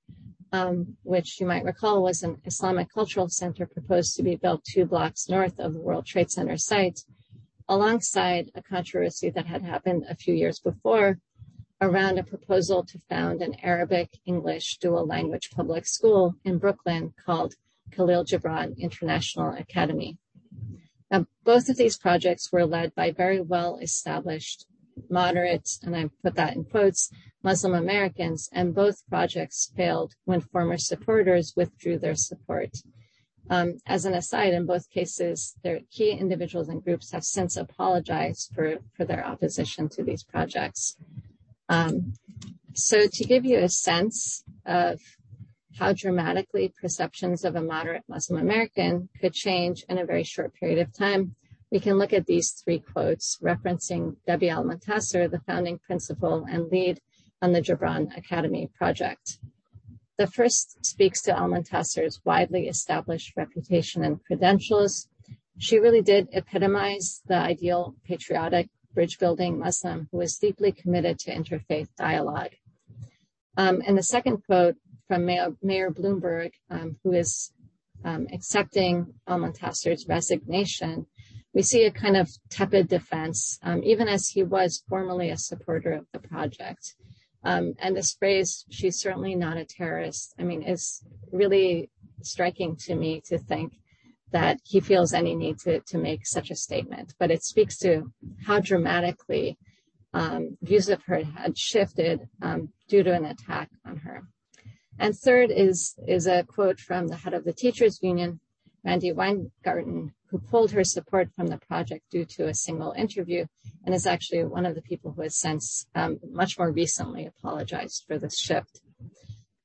[0.51, 4.85] um, which you might recall was an Islamic cultural center proposed to be built two
[4.85, 7.01] blocks north of the World Trade Center site,
[7.67, 11.19] alongside a controversy that had happened a few years before
[11.81, 17.55] around a proposal to found an Arabic English dual language public school in Brooklyn called
[17.91, 20.17] Khalil Gibran International Academy.
[21.09, 24.65] Now, both of these projects were led by very well established
[25.09, 27.09] moderate, and I put that in quotes,
[27.41, 32.71] Muslim Americans, and both projects failed when former supporters withdrew their support.
[33.49, 38.51] Um, as an aside, in both cases, their key individuals and groups have since apologized
[38.53, 40.97] for, for their opposition to these projects.
[41.69, 42.13] Um,
[42.73, 44.99] so to give you a sense of
[45.77, 50.79] how dramatically perceptions of a moderate Muslim American could change in a very short period
[50.79, 51.35] of time,
[51.71, 56.99] we can look at these three quotes referencing Debbie Almontaser, the founding principal and lead
[57.41, 59.37] on the Gibran Academy project.
[60.17, 65.07] The first speaks to Almontaser's widely established reputation and credentials.
[65.59, 71.33] She really did epitomize the ideal patriotic bridge building Muslim who is deeply committed to
[71.33, 72.51] interfaith dialogue.
[73.57, 74.75] Um, and the second quote
[75.07, 77.51] from Mayor, Mayor Bloomberg, um, who is
[78.05, 81.07] um, accepting Almontaser's resignation,
[81.53, 85.91] we see a kind of tepid defense, um, even as he was formerly a supporter
[85.93, 86.95] of the project.
[87.43, 91.89] Um, and this phrase, she's certainly not a terrorist, I mean, is really
[92.21, 93.73] striking to me to think
[94.31, 97.13] that he feels any need to, to make such a statement.
[97.19, 98.11] But it speaks to
[98.45, 99.57] how dramatically
[100.13, 104.23] um, views of her had shifted um, due to an attack on her.
[104.97, 108.39] And third is, is a quote from the head of the teachers union,
[108.83, 113.45] Randi Weingarten, who pulled her support from the project due to a single interview
[113.85, 118.03] and is actually one of the people who has since um, much more recently apologized
[118.07, 118.81] for this shift.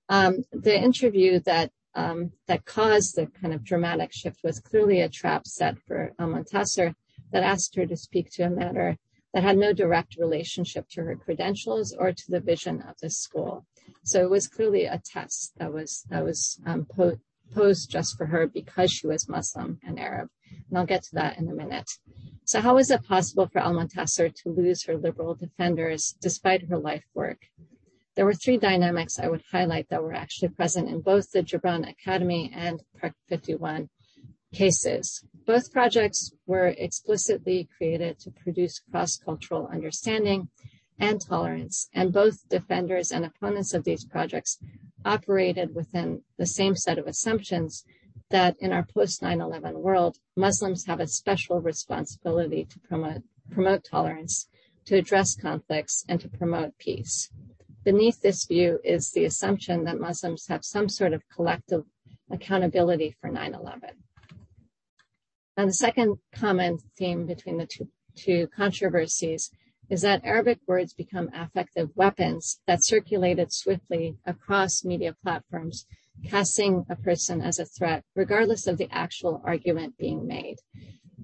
[0.09, 5.09] Um, the interview that um, that caused the kind of dramatic shift was clearly a
[5.09, 6.95] trap set for Almontaser
[7.33, 8.99] that asked her to speak to a matter
[9.33, 13.67] that had no direct relationship to her credentials or to the vision of the school.
[14.05, 17.19] So it was clearly a test that was that was um, po-
[17.53, 20.29] posed just for her because she was Muslim and Arab.
[20.69, 21.91] And I'll get to that in a minute.
[22.45, 27.05] So how is it possible for Almontaser to lose her liberal defenders despite her life
[27.15, 27.47] work?
[28.17, 31.89] There were three dynamics I would highlight that were actually present in both the Gibran
[31.89, 33.89] Academy and Park 51
[34.53, 35.25] cases.
[35.47, 40.49] Both projects were explicitly created to produce cross-cultural understanding
[40.97, 44.59] and tolerance, and both defenders and opponents of these projects
[45.05, 47.85] operated within the same set of assumptions
[48.31, 54.49] that in our post 9-11 world, Muslims have a special responsibility to promote, promote tolerance,
[54.85, 57.31] to address conflicts, and to promote peace.
[57.85, 61.85] Beneath this view is the assumption that Muslims have some sort of collective
[62.31, 63.91] accountability for 9-11.
[65.59, 69.51] And the second common theme between the two, two controversies
[69.91, 75.87] is that Arabic words become affective weapons that circulated swiftly across media platforms,
[76.25, 80.57] casting a person as a threat, regardless of the actual argument being made.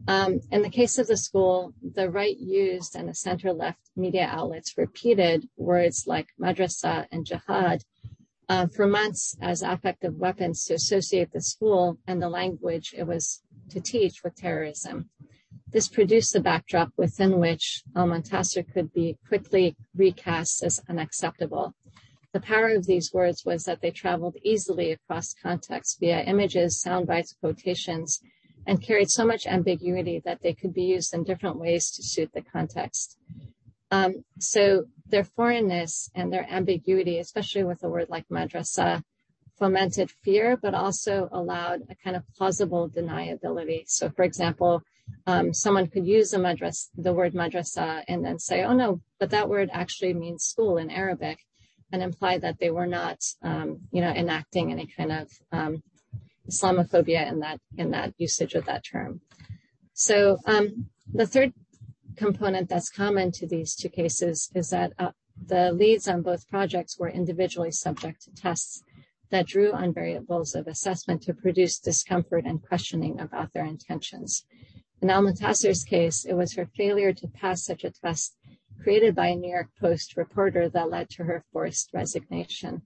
[0.08, 4.28] Um, in the case of the school, the right used and the center left media
[4.30, 7.82] outlets repeated words like madrasa and jihad
[8.48, 13.42] uh, for months as affective weapons to associate the school and the language it was
[13.68, 15.08] to teach with terrorism.
[15.68, 21.74] This produced the backdrop within which Almontaser could be quickly recast as unacceptable.
[22.32, 27.06] The power of these words was that they traveled easily across contexts via images, sound
[27.06, 28.20] bites, quotations,
[28.70, 32.30] and carried so much ambiguity that they could be used in different ways to suit
[32.32, 33.18] the context.
[33.90, 39.02] Um, so their foreignness and their ambiguity, especially with a word like madrasa,
[39.58, 43.82] fomented fear, but also allowed a kind of plausible deniability.
[43.88, 44.82] So, for example,
[45.26, 49.30] um, someone could use the madras, the word madrasa, and then say, "Oh no, but
[49.30, 51.38] that word actually means school in Arabic,"
[51.90, 55.82] and imply that they were not, um, you know, enacting any kind of um,
[56.50, 59.20] Islamophobia in that in that usage of that term.
[59.94, 61.52] So um, the third
[62.16, 65.12] component that's common to these two cases is that uh,
[65.46, 68.82] the leads on both projects were individually subject to tests
[69.30, 74.44] that drew on variables of assessment to produce discomfort and questioning about their intentions.
[75.00, 78.36] In Almontaser's case, it was her failure to pass such a test
[78.82, 82.82] created by a New York Post reporter that led to her forced resignation.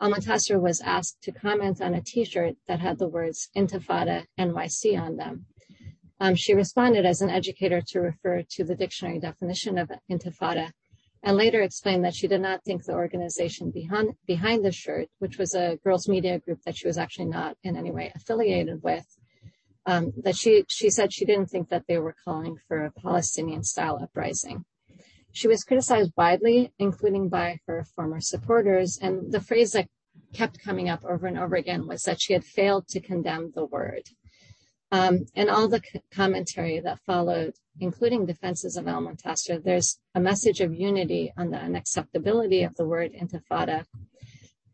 [0.00, 5.16] Almontaser was asked to comment on a T-shirt that had the words Intifada NYC on
[5.16, 5.46] them.
[6.18, 10.70] Um, she responded as an educator to refer to the dictionary definition of Intifada
[11.22, 15.36] and later explained that she did not think the organization behind, behind the shirt, which
[15.36, 19.06] was a girls' media group that she was actually not in any way affiliated with,
[19.84, 23.62] um, that she, she said she didn't think that they were calling for a Palestinian
[23.62, 24.64] style uprising.
[25.32, 29.88] She was criticized widely, including by her former supporters, and the phrase that
[30.32, 33.64] kept coming up over and over again was that she had failed to condemn the
[33.64, 34.02] word.
[34.92, 40.60] Um, and all the c- commentary that followed, including defenses of Almontaser, there's a message
[40.60, 43.84] of unity on the unacceptability of the word intifada,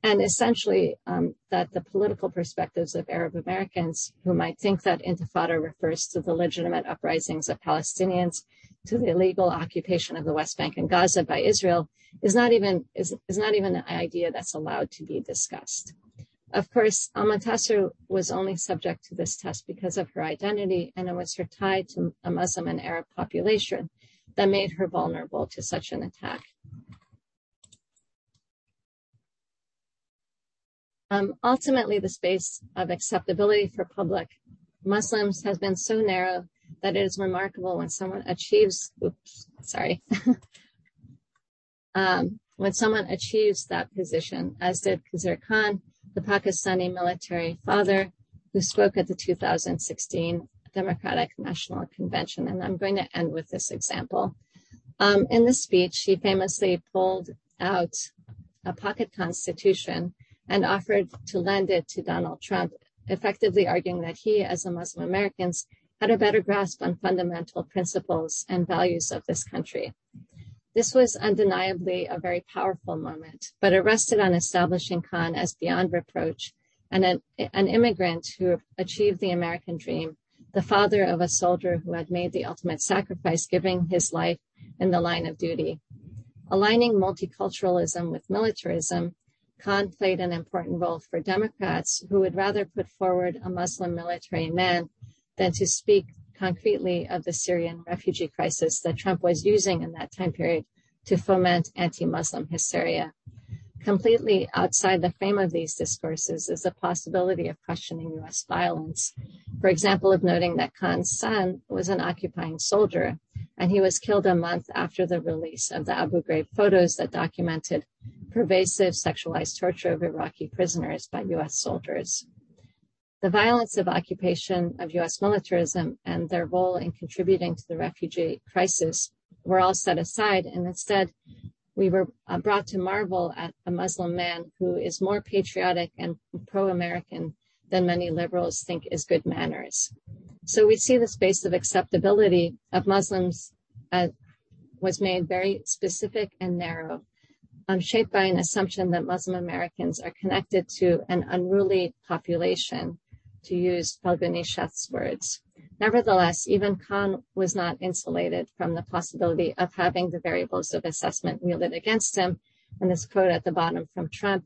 [0.02, 5.62] and essentially um, that the political perspectives of Arab Americans who might think that intifada
[5.62, 8.42] refers to the legitimate uprisings of Palestinians
[8.86, 11.88] to the illegal occupation of the West Bank and Gaza by Israel
[12.22, 15.94] is not even is, is not even an idea that's allowed to be discussed.
[16.52, 21.14] Of course, Almontaser was only subject to this test because of her identity, and it
[21.14, 23.90] was her tie to a Muslim and Arab population
[24.36, 26.42] that made her vulnerable to such an attack.
[31.10, 34.28] Um, ultimately, the space of acceptability for public
[34.84, 36.46] Muslims has been so narrow
[36.82, 40.02] that it is remarkable when someone achieves, oops, sorry,
[41.94, 45.82] um, when someone achieves that position, as did Khizr Khan,
[46.14, 48.12] the Pakistani military father
[48.52, 52.48] who spoke at the 2016 Democratic National Convention.
[52.48, 54.34] And I'm going to end with this example.
[54.98, 57.94] Um, in the speech, he famously pulled out
[58.64, 60.14] a pocket constitution
[60.48, 62.72] and offered to lend it to Donald Trump,
[63.08, 65.66] effectively arguing that he, as a Muslim Americans,
[66.00, 69.94] had a better grasp on fundamental principles and values of this country.
[70.74, 75.92] This was undeniably a very powerful moment, but it rested on establishing Khan as beyond
[75.92, 76.52] reproach
[76.90, 80.18] and an, an immigrant who achieved the American dream,
[80.52, 84.38] the father of a soldier who had made the ultimate sacrifice, giving his life
[84.78, 85.80] in the line of duty.
[86.50, 89.14] Aligning multiculturalism with militarism,
[89.58, 94.50] Khan played an important role for Democrats who would rather put forward a Muslim military
[94.50, 94.90] man
[95.36, 96.06] than to speak
[96.38, 100.64] concretely of the Syrian refugee crisis that Trump was using in that time period
[101.06, 103.12] to foment anti-Muslim hysteria.
[103.82, 108.44] Completely outside the frame of these discourses is the possibility of questioning U.S.
[108.48, 109.14] violence.
[109.60, 113.20] For example, of noting that Khan's son was an occupying soldier,
[113.56, 117.12] and he was killed a month after the release of the Abu Ghraib photos that
[117.12, 117.86] documented
[118.32, 121.54] pervasive sexualized torture of Iraqi prisoners by U.S.
[121.54, 122.26] soldiers.
[123.22, 128.42] The violence of occupation of US militarism and their role in contributing to the refugee
[128.52, 129.10] crisis
[129.42, 131.12] were all set aside, and instead
[131.74, 136.16] we were uh, brought to marvel at a Muslim man who is more patriotic and
[136.46, 137.34] pro American
[137.70, 139.92] than many liberals think is good manners.
[140.44, 143.52] So we see the space of acceptability of Muslims
[143.92, 144.08] uh,
[144.80, 147.02] was made very specific and narrow,
[147.66, 152.98] um, shaped by an assumption that Muslim Americans are connected to an unruly population
[153.46, 155.40] to use Falguni Sheth's words.
[155.78, 161.42] Nevertheless, even Khan was not insulated from the possibility of having the variables of assessment
[161.42, 162.40] wielded against him.
[162.80, 164.44] And this quote at the bottom from Trump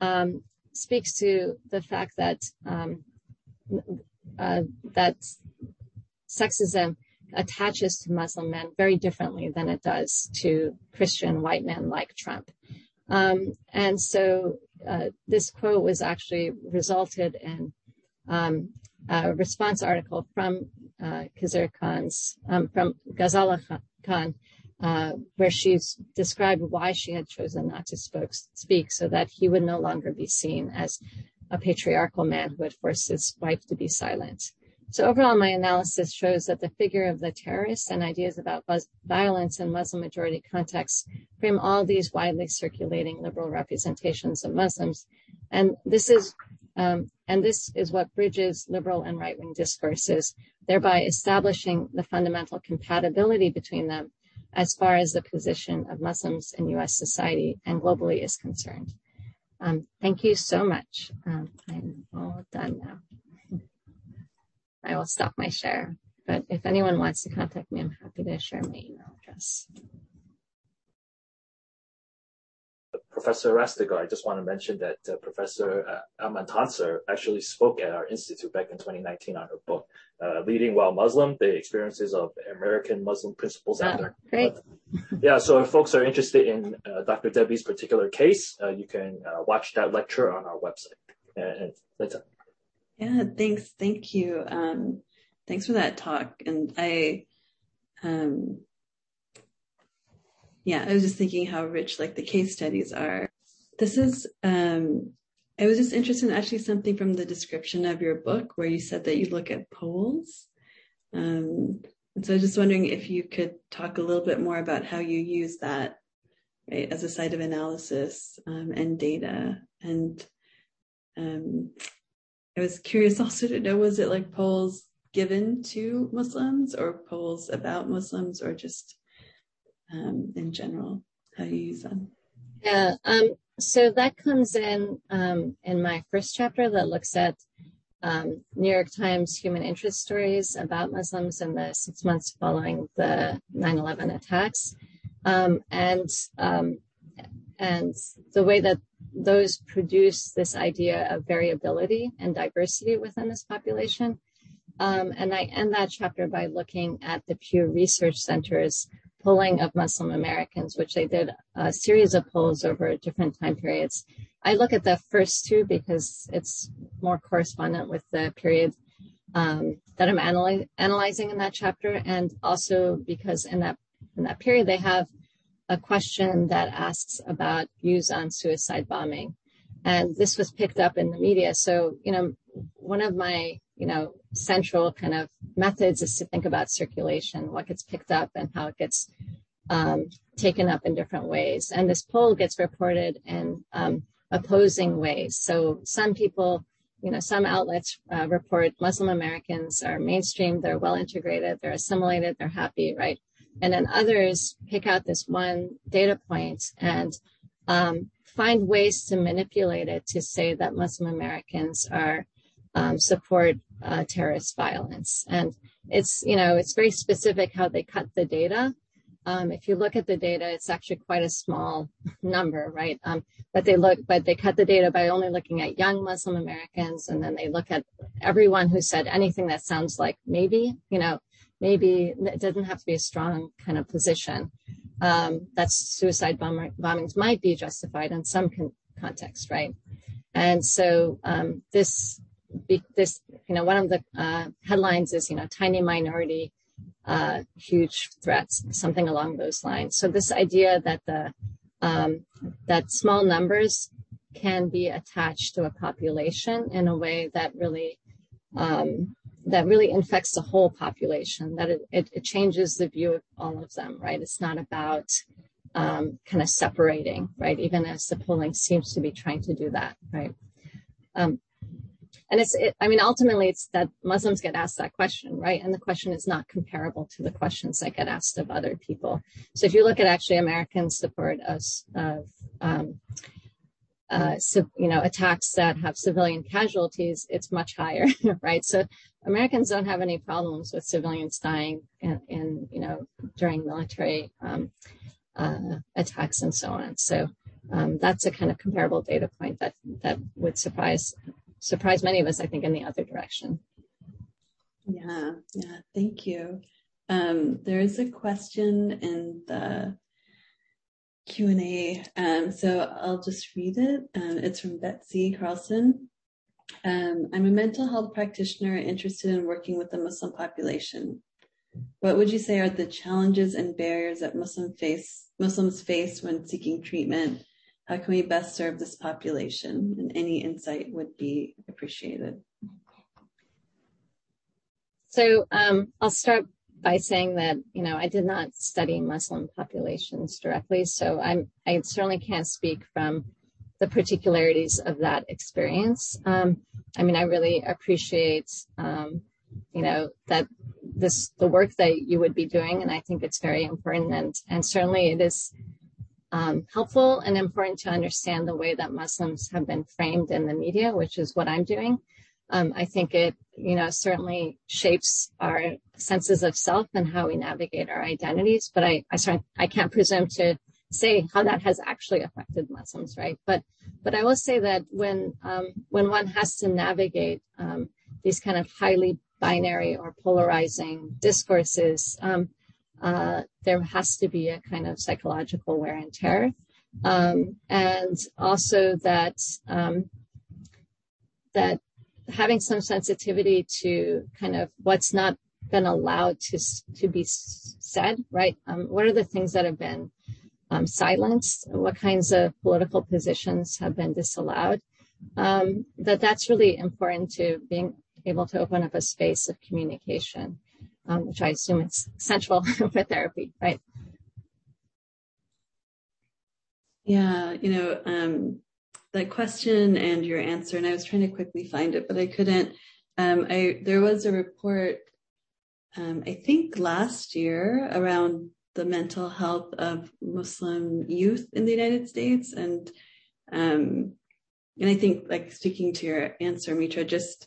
[0.00, 0.42] um,
[0.72, 3.04] speaks to the fact that um,
[4.38, 4.62] uh,
[4.94, 5.16] that
[6.28, 6.96] sexism
[7.32, 12.50] attaches to Muslim men very differently than it does to Christian white men like Trump.
[13.08, 17.72] Um, and so uh, this quote was actually resulted in
[19.34, 20.66] response article from
[21.02, 23.60] uh, Khizr Khan's, um, from Ghazala
[24.04, 24.34] Khan,
[24.80, 29.62] uh, where she's described why she had chosen not to speak so that he would
[29.62, 30.98] no longer be seen as
[31.50, 34.52] a patriarchal man who had forced his wife to be silent.
[34.90, 38.64] So overall, my analysis shows that the figure of the terrorist and ideas about
[39.06, 41.06] violence in Muslim majority contexts
[41.40, 45.06] frame all these widely circulating liberal representations of Muslims.
[45.50, 46.34] And this is
[46.76, 50.34] um, and this is what bridges liberal and right wing discourses,
[50.66, 54.10] thereby establishing the fundamental compatibility between them
[54.52, 58.92] as far as the position of Muslims in US society and globally is concerned.
[59.60, 61.10] Um, thank you so much.
[61.26, 62.98] Um, I'm all done now.
[64.84, 65.96] I will stop my share,
[66.26, 69.66] but if anyone wants to contact me, I'm happy to share my email address.
[73.14, 77.92] Professor Rastegar, I just want to mention that uh, Professor uh, Almontaser actually spoke at
[77.92, 79.86] our institute back in 2019 on her book,
[80.20, 84.16] uh, Leading While Muslim, The Experiences of American Muslim Principals oh, After.
[84.28, 84.54] Great.
[85.22, 87.30] yeah, so if folks are interested in uh, Dr.
[87.30, 90.98] Debbie's particular case, uh, you can uh, watch that lecture on our website.
[91.36, 92.26] And, that's it.
[92.98, 93.70] Yeah, thanks.
[93.78, 94.42] Thank you.
[94.46, 95.02] Um,
[95.46, 96.42] thanks for that talk.
[96.44, 97.26] And I,
[98.02, 98.58] um,
[100.64, 103.30] yeah, I was just thinking how rich like the case studies are.
[103.78, 105.12] This is, um,
[105.60, 108.80] I was just interested in actually something from the description of your book where you
[108.80, 110.46] said that you look at polls.
[111.12, 111.82] Um,
[112.16, 114.84] and so I was just wondering if you could talk a little bit more about
[114.84, 115.98] how you use that
[116.70, 119.58] right, as a site of analysis um, and data.
[119.82, 120.24] And
[121.16, 121.70] um,
[122.56, 127.50] I was curious also to know, was it like polls given to Muslims or polls
[127.50, 128.96] about Muslims or just
[129.94, 131.02] um, in general,
[131.36, 132.08] how you use them?
[132.62, 137.36] Yeah, um, so that comes in um, in my first chapter that looks at
[138.02, 143.40] um, New York Times human interest stories about Muslims in the six months following the
[143.56, 144.74] 9/11 attacks,
[145.24, 146.78] um, and um,
[147.58, 147.94] and
[148.32, 148.78] the way that
[149.14, 154.18] those produce this idea of variability and diversity within this population.
[154.80, 158.88] Um, and I end that chapter by looking at the Pew Research Center's
[159.24, 164.04] polling of Muslim Americans, which they did a series of polls over different time periods.
[164.42, 166.70] I look at the first two because it's
[167.00, 168.74] more correspondent with the period
[169.34, 173.76] um, that I'm analy- analyzing in that chapter, and also because in that
[174.16, 175.06] in that period they have
[175.68, 179.34] a question that asks about views on suicide bombing.
[179.84, 181.54] And this was picked up in the media.
[181.54, 182.32] So, you know,
[182.76, 187.66] one of my, you know, central kind of methods is to think about circulation, what
[187.66, 189.08] gets picked up and how it gets
[189.70, 191.72] um, taken up in different ways.
[191.74, 195.36] And this poll gets reported in um, opposing ways.
[195.36, 196.64] So some people,
[197.00, 202.36] you know, some outlets uh, report Muslim Americans are mainstream, they're well integrated, they're assimilated,
[202.38, 203.18] they're happy, right?
[203.62, 207.12] And then others pick out this one data point and
[207.68, 212.26] um, find ways to manipulate it to say that Muslim Americans are
[212.74, 215.24] um, support uh, terrorist violence.
[215.28, 215.54] And
[215.88, 218.74] it's, you know, it's very specific how they cut the data.
[219.26, 221.88] Um, if you look at the data, it's actually quite a small
[222.22, 223.00] number, right?
[223.04, 226.36] Um, but they look, but they cut the data by only looking at young Muslim
[226.36, 227.84] Americans, and then they look at
[228.20, 231.20] everyone who said anything that sounds like maybe, you know,
[231.58, 234.50] maybe it doesn't have to be a strong kind of position.
[235.00, 239.74] Um, that suicide bomber, bombings might be justified in some con- context, right?
[240.34, 242.20] And so um, this,
[242.96, 246.52] this, you know, one of the uh, headlines is, you know, tiny minority,
[247.06, 249.96] uh, huge threats, something along those lines.
[249.96, 251.32] So this idea that the
[251.82, 252.24] um,
[252.66, 253.90] that small numbers
[254.34, 257.98] can be attached to a population in a way that really
[258.56, 259.14] um,
[259.46, 263.62] that really infects the whole population, that it, it, it, changes the view of all
[263.62, 264.22] of them, right?
[264.22, 265.10] It's not about
[265.74, 267.58] um, kind of separating, right?
[267.58, 270.34] Even as the polling seems to be trying to do that, right?
[271.14, 271.40] Um,
[272.34, 275.62] and it's, it, I mean, ultimately, it's that Muslims get asked that question, right?
[275.62, 279.20] And the question is not comparable to the questions that get asked of other people.
[279.54, 281.62] So if you look at actually American support of,
[281.94, 282.26] of
[282.60, 282.98] um,
[284.10, 284.34] uh,
[284.76, 288.06] you know, attacks that have civilian casualties, it's much higher,
[288.42, 288.64] right?
[288.64, 288.84] So
[289.24, 293.06] Americans don't have any problems with civilians dying in, in you know,
[293.36, 294.72] during military um,
[295.36, 296.96] uh, attacks and so on.
[296.96, 297.28] So
[297.72, 301.14] um, that's a kind of comparable data point that that would surprise
[301.64, 303.58] surprise many of us, I think, in the other direction.
[304.86, 306.60] Yeah, yeah, thank you.
[307.08, 309.96] Um, there is a question in the
[311.26, 312.04] Q&A.
[312.16, 314.02] Um, so I'll just read it.
[314.14, 316.10] Um, it's from Betsy Carlson.
[316.84, 321.22] Um, I'm a mental health practitioner interested in working with the Muslim population.
[322.00, 326.46] What would you say are the challenges and barriers that Muslim face, Muslims face when
[326.46, 327.42] seeking treatment?
[327.86, 329.96] How can we best serve this population?
[329.98, 332.40] And any insight would be appreciated.
[335.08, 336.46] So um, I'll start
[336.80, 341.80] by saying that you know I did not study Muslim populations directly, so I'm I
[341.82, 343.24] certainly can't speak from
[343.80, 346.18] the particularities of that experience.
[346.24, 346.62] Um,
[346.96, 349.22] I mean, I really appreciate um,
[349.72, 350.46] you know that
[350.82, 354.34] this the work that you would be doing, and I think it's very important, and
[354.48, 355.52] and certainly it is.
[356.34, 360.54] Um, helpful and important to understand the way that Muslims have been framed in the
[360.54, 361.98] media, which is what I'm doing.
[362.50, 367.36] Um, I think it, you know, certainly shapes our senses of self and how we
[367.36, 368.68] navigate our identities.
[368.74, 370.58] But I, I certainly, I can't presume to
[370.90, 373.38] say how that has actually affected Muslims, right?
[373.46, 373.62] But,
[374.02, 377.90] but I will say that when, um, when one has to navigate um,
[378.24, 382.48] these kind of highly binary or polarizing discourses, um,
[383.02, 386.52] uh, there has to be a kind of psychological wear and tear.
[387.04, 389.36] Um, and also that,
[389.68, 390.10] um,
[391.54, 391.80] that
[392.28, 395.36] having some sensitivity to kind of what's not
[395.70, 396.58] been allowed to
[396.96, 398.56] to be said, right?
[398.66, 400.10] Um, what are the things that have been
[400.70, 401.66] um, silenced?
[401.70, 404.80] What kinds of political positions have been disallowed?
[405.36, 407.94] Um, that that's really important to being
[408.26, 410.58] able to open up a space of communication,
[411.08, 413.80] um, which I assume is central for therapy, right?
[417.04, 418.60] Yeah, you know, um,
[419.12, 422.26] that question and your answer, and I was trying to quickly find it, but I
[422.26, 422.74] couldn't.
[423.18, 424.98] Um, I there was a report,
[425.96, 432.08] um, I think last year around the mental health of Muslim youth in the United
[432.08, 432.90] States, and
[433.52, 434.14] um,
[434.80, 437.46] and I think like speaking to your answer, Mitra, just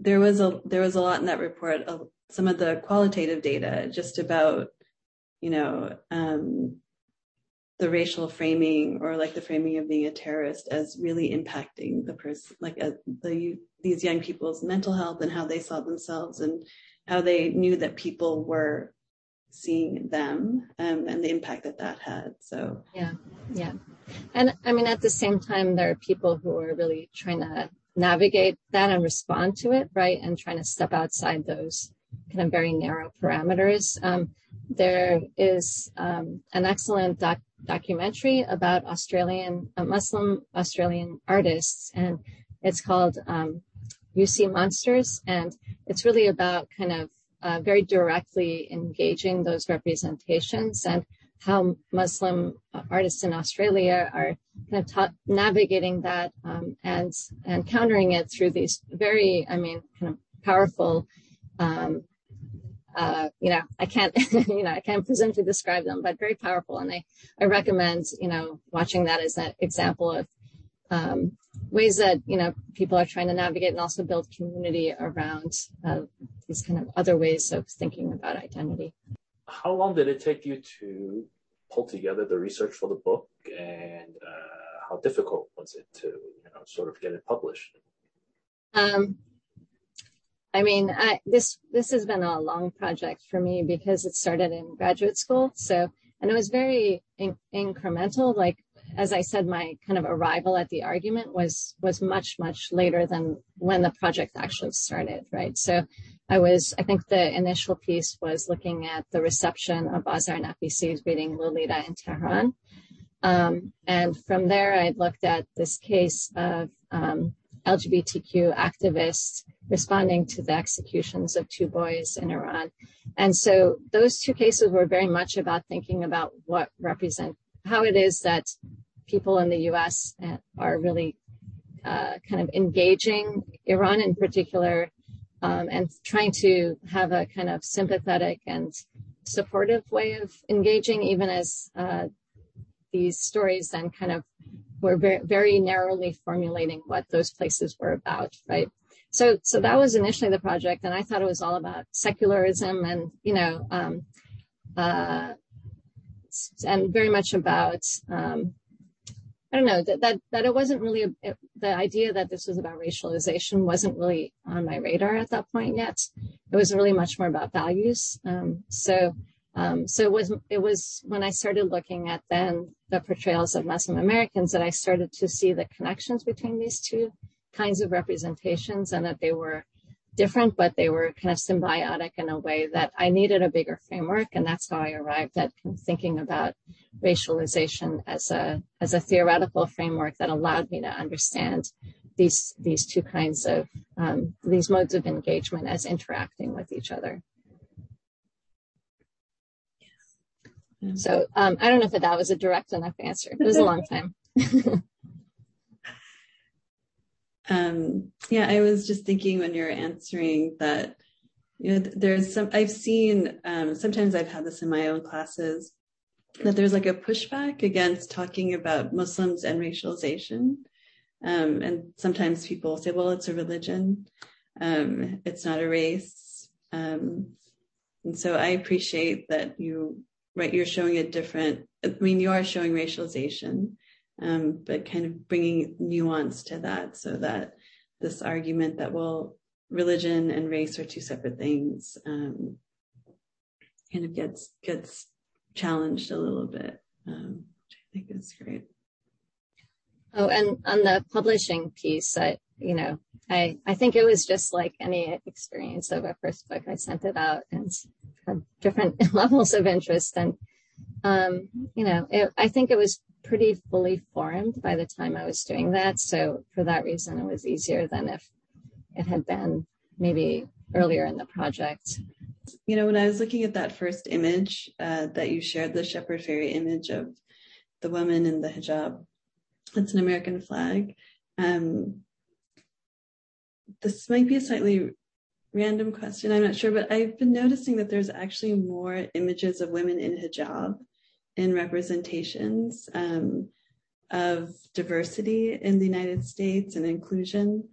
[0.00, 1.82] there was a there was a lot in that report.
[1.86, 1.98] Uh,
[2.30, 4.68] some of the qualitative data just about,
[5.40, 6.76] you know, um,
[7.78, 12.14] the racial framing or like the framing of being a terrorist as really impacting the
[12.14, 12.90] person, like uh,
[13.22, 16.66] the these young people's mental health and how they saw themselves and
[17.06, 18.92] how they knew that people were
[19.50, 22.34] seeing them um, and the impact that that had.
[22.40, 23.12] So yeah,
[23.54, 23.72] yeah,
[24.34, 27.70] and I mean at the same time there are people who are really trying to
[27.98, 31.92] navigate that and respond to it, right, and trying to step outside those
[32.32, 33.98] kind of very narrow parameters.
[34.02, 34.30] Um,
[34.70, 42.20] there is um, an excellent doc- documentary about Australian uh, Muslim Australian artists, and
[42.62, 43.62] it's called um,
[44.14, 45.52] "You See Monsters," and
[45.86, 47.10] it's really about kind of
[47.42, 51.04] uh, very directly engaging those representations and
[51.40, 52.54] how Muslim
[52.90, 54.36] artists in Australia are
[54.70, 57.12] kind of ta- navigating that um, and
[57.44, 61.06] and countering it through these very, I mean, kind of powerful.
[61.58, 62.04] Um,
[62.96, 66.34] uh, you know, I can't, you know, I can't presume to describe them, but very
[66.34, 66.78] powerful.
[66.78, 67.04] And I,
[67.40, 70.26] I recommend, you know, watching that as an example of
[70.90, 71.36] um,
[71.70, 75.52] ways that you know people are trying to navigate and also build community around
[75.86, 76.00] uh,
[76.46, 78.94] these kind of other ways of thinking about identity.
[79.48, 81.24] How long did it take you to
[81.70, 86.50] pull together the research for the book, and uh, how difficult was it to you
[86.54, 87.78] know sort of get it published?
[88.74, 89.16] Um,
[90.54, 94.52] I mean, I, this this has been a long project for me because it started
[94.52, 95.52] in graduate school.
[95.54, 95.88] So,
[96.20, 98.36] and it was very in, incremental.
[98.36, 98.58] Like
[98.96, 103.06] as I said, my kind of arrival at the argument was was much much later
[103.06, 105.56] than when the project actually started, right?
[105.56, 105.84] So,
[106.28, 111.02] I was I think the initial piece was looking at the reception of Azar Nafisi's
[111.06, 112.54] reading Lolita in Tehran,
[113.22, 117.34] um, and from there I looked at this case of um,
[117.66, 122.70] LGBTQ activists responding to the executions of two boys in Iran.
[123.16, 127.96] And so those two cases were very much about thinking about what represent how it
[127.96, 128.46] is that
[129.06, 131.16] people in the US uh, are really
[131.84, 134.90] uh, kind of engaging Iran in particular
[135.42, 138.72] um, and trying to have a kind of sympathetic and
[139.24, 142.08] supportive way of engaging, even as uh,
[142.92, 144.24] these stories then kind of
[144.80, 148.68] were very, very narrowly formulating what those places were about, right?
[149.10, 152.84] So, so that was initially the project, and I thought it was all about secularism
[152.84, 154.02] and you know, um,
[154.76, 155.32] uh,
[156.66, 158.54] and very much about um,
[159.52, 162.46] I don't know that that that it wasn't really a, it, the idea that this
[162.46, 165.98] was about racialization wasn't really on my radar at that point yet.
[166.52, 168.20] It was really much more about values.
[168.26, 169.14] Um, so
[169.54, 173.64] um, so it was it was when I started looking at then the portrayals of
[173.64, 177.12] Muslim Americans that I started to see the connections between these two
[177.52, 179.64] kinds of representations and that they were
[180.18, 183.78] different, but they were kind of symbiotic in a way that I needed a bigger
[183.88, 185.52] framework, and that's how I arrived at
[185.86, 186.54] thinking about
[187.02, 191.70] racialization as a as a theoretical framework that allowed me to understand
[192.16, 197.22] these these two kinds of um, these modes of engagement as interacting with each other.
[200.94, 203.30] So um, I don't know if that was a direct enough answer.
[203.38, 204.14] It was a long time.
[207.48, 210.96] um, yeah, I was just thinking when you're answering that,
[211.58, 215.72] you know, there's some, I've seen, um, sometimes I've had this in my own classes,
[216.44, 220.56] that there's like a pushback against talking about Muslims and racialization.
[221.24, 224.06] Um, and sometimes people say, well, it's a religion.
[224.60, 226.48] Um, it's not a race.
[226.72, 227.30] Um,
[228.04, 230.04] and so I appreciate that you
[230.38, 233.72] right, you're showing a different, I mean, you are showing racialization,
[234.20, 237.54] um, but kind of bringing nuance to that so that
[238.00, 239.36] this argument that, well,
[239.70, 242.56] religion and race are two separate things, um,
[243.92, 245.06] kind of gets, gets
[245.54, 248.64] challenged a little bit, um, which I think is great.
[250.14, 252.98] Oh, and on the publishing piece, I, you know,
[253.30, 256.62] I, I think it was just like any experience of a first book.
[256.68, 257.70] I sent it out and
[258.26, 260.16] had different levels of interest.
[260.16, 260.34] And,
[261.04, 265.24] um, you know, it, I think it was pretty fully formed by the time I
[265.24, 265.98] was doing that.
[265.98, 268.28] So for that reason, it was easier than if
[268.94, 269.66] it had been
[269.98, 272.00] maybe earlier in the project.
[272.66, 275.84] You know, when I was looking at that first image uh, that you shared, the
[275.84, 277.08] Shepard Fairey image of
[277.82, 279.04] the woman in the hijab,
[279.76, 280.94] it's an American flag.
[281.36, 282.00] Um,
[283.82, 284.90] this might be a slightly
[285.52, 286.32] random question.
[286.32, 290.16] I'm not sure, but I've been noticing that there's actually more images of women in
[290.16, 290.78] hijab
[291.38, 293.48] in representations um,
[294.10, 297.68] of diversity in the United States and inclusion.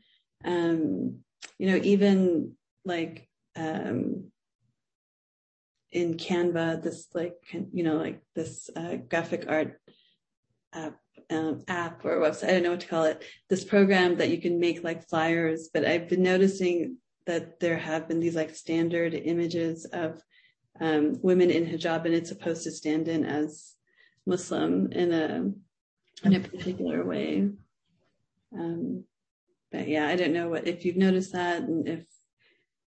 [0.45, 1.22] Um,
[1.57, 2.53] you know, even
[2.86, 4.32] like um,
[5.91, 9.82] in Canva, this like you know like this uh, graphic art
[10.72, 10.97] app
[11.32, 14.39] um, app or website, I don't know what to call it, this program that you
[14.39, 15.70] can make like flyers.
[15.74, 20.22] But I've been noticing that there have been these like standard images of
[20.80, 23.76] um, women in hijab, and it's supposed to stand in as
[24.26, 25.52] Muslim in a
[26.26, 27.50] in a particular way.
[28.54, 29.04] Um,
[29.72, 32.06] but yeah, I don't know what if you've noticed that and if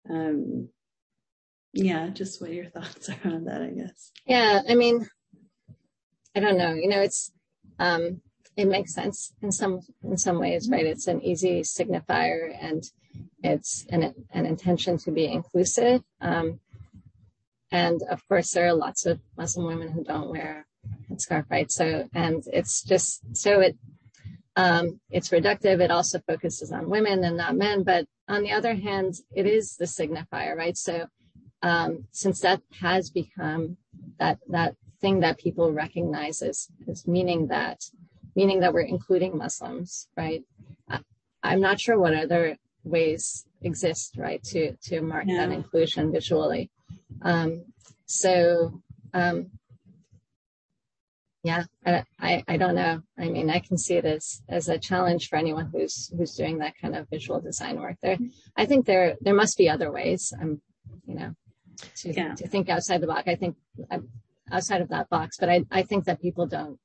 [0.08, 0.68] um,
[1.72, 4.12] yeah, just what your thoughts are on that, I guess.
[4.26, 5.08] Yeah, I mean,
[6.34, 6.72] I don't know.
[6.74, 7.32] You know, it's
[7.78, 8.20] um,
[8.56, 10.86] it makes sense in some in some ways, right?
[10.86, 12.84] It's an easy signifier, and
[13.42, 16.02] it's an an intention to be inclusive.
[16.20, 16.60] Um,
[17.70, 20.66] and of course, there are lots of Muslim women who don't wear
[21.14, 21.70] a scarf, right?
[21.70, 23.76] So, and it's just so it
[24.56, 25.80] um, it's reductive.
[25.80, 27.82] It also focuses on women and not men.
[27.82, 30.76] But on the other hand, it is the signifier, right?
[30.76, 31.06] So,
[31.62, 33.76] um, since that has become
[34.18, 37.80] that that thing that people recognize as, as meaning that
[38.36, 40.42] meaning that we're including Muslims, right?
[40.88, 41.00] I,
[41.42, 45.46] I'm not sure what other ways exist, right, to to mark yeah.
[45.46, 46.70] that inclusion visually.
[47.22, 47.64] Um,
[48.06, 48.82] so
[49.14, 49.50] um,
[51.42, 53.00] yeah, I, I, I don't know.
[53.18, 56.58] I mean, I can see it as as a challenge for anyone who's who's doing
[56.58, 57.96] that kind of visual design work.
[58.02, 58.18] There,
[58.56, 60.34] I think there there must be other ways.
[60.38, 60.60] I'm,
[61.06, 61.34] you know,
[61.96, 62.34] to yeah.
[62.34, 63.22] to think outside the box.
[63.26, 63.56] I think
[63.90, 64.08] I'm,
[64.52, 65.38] outside of that box.
[65.38, 66.78] But I, I think that people don't.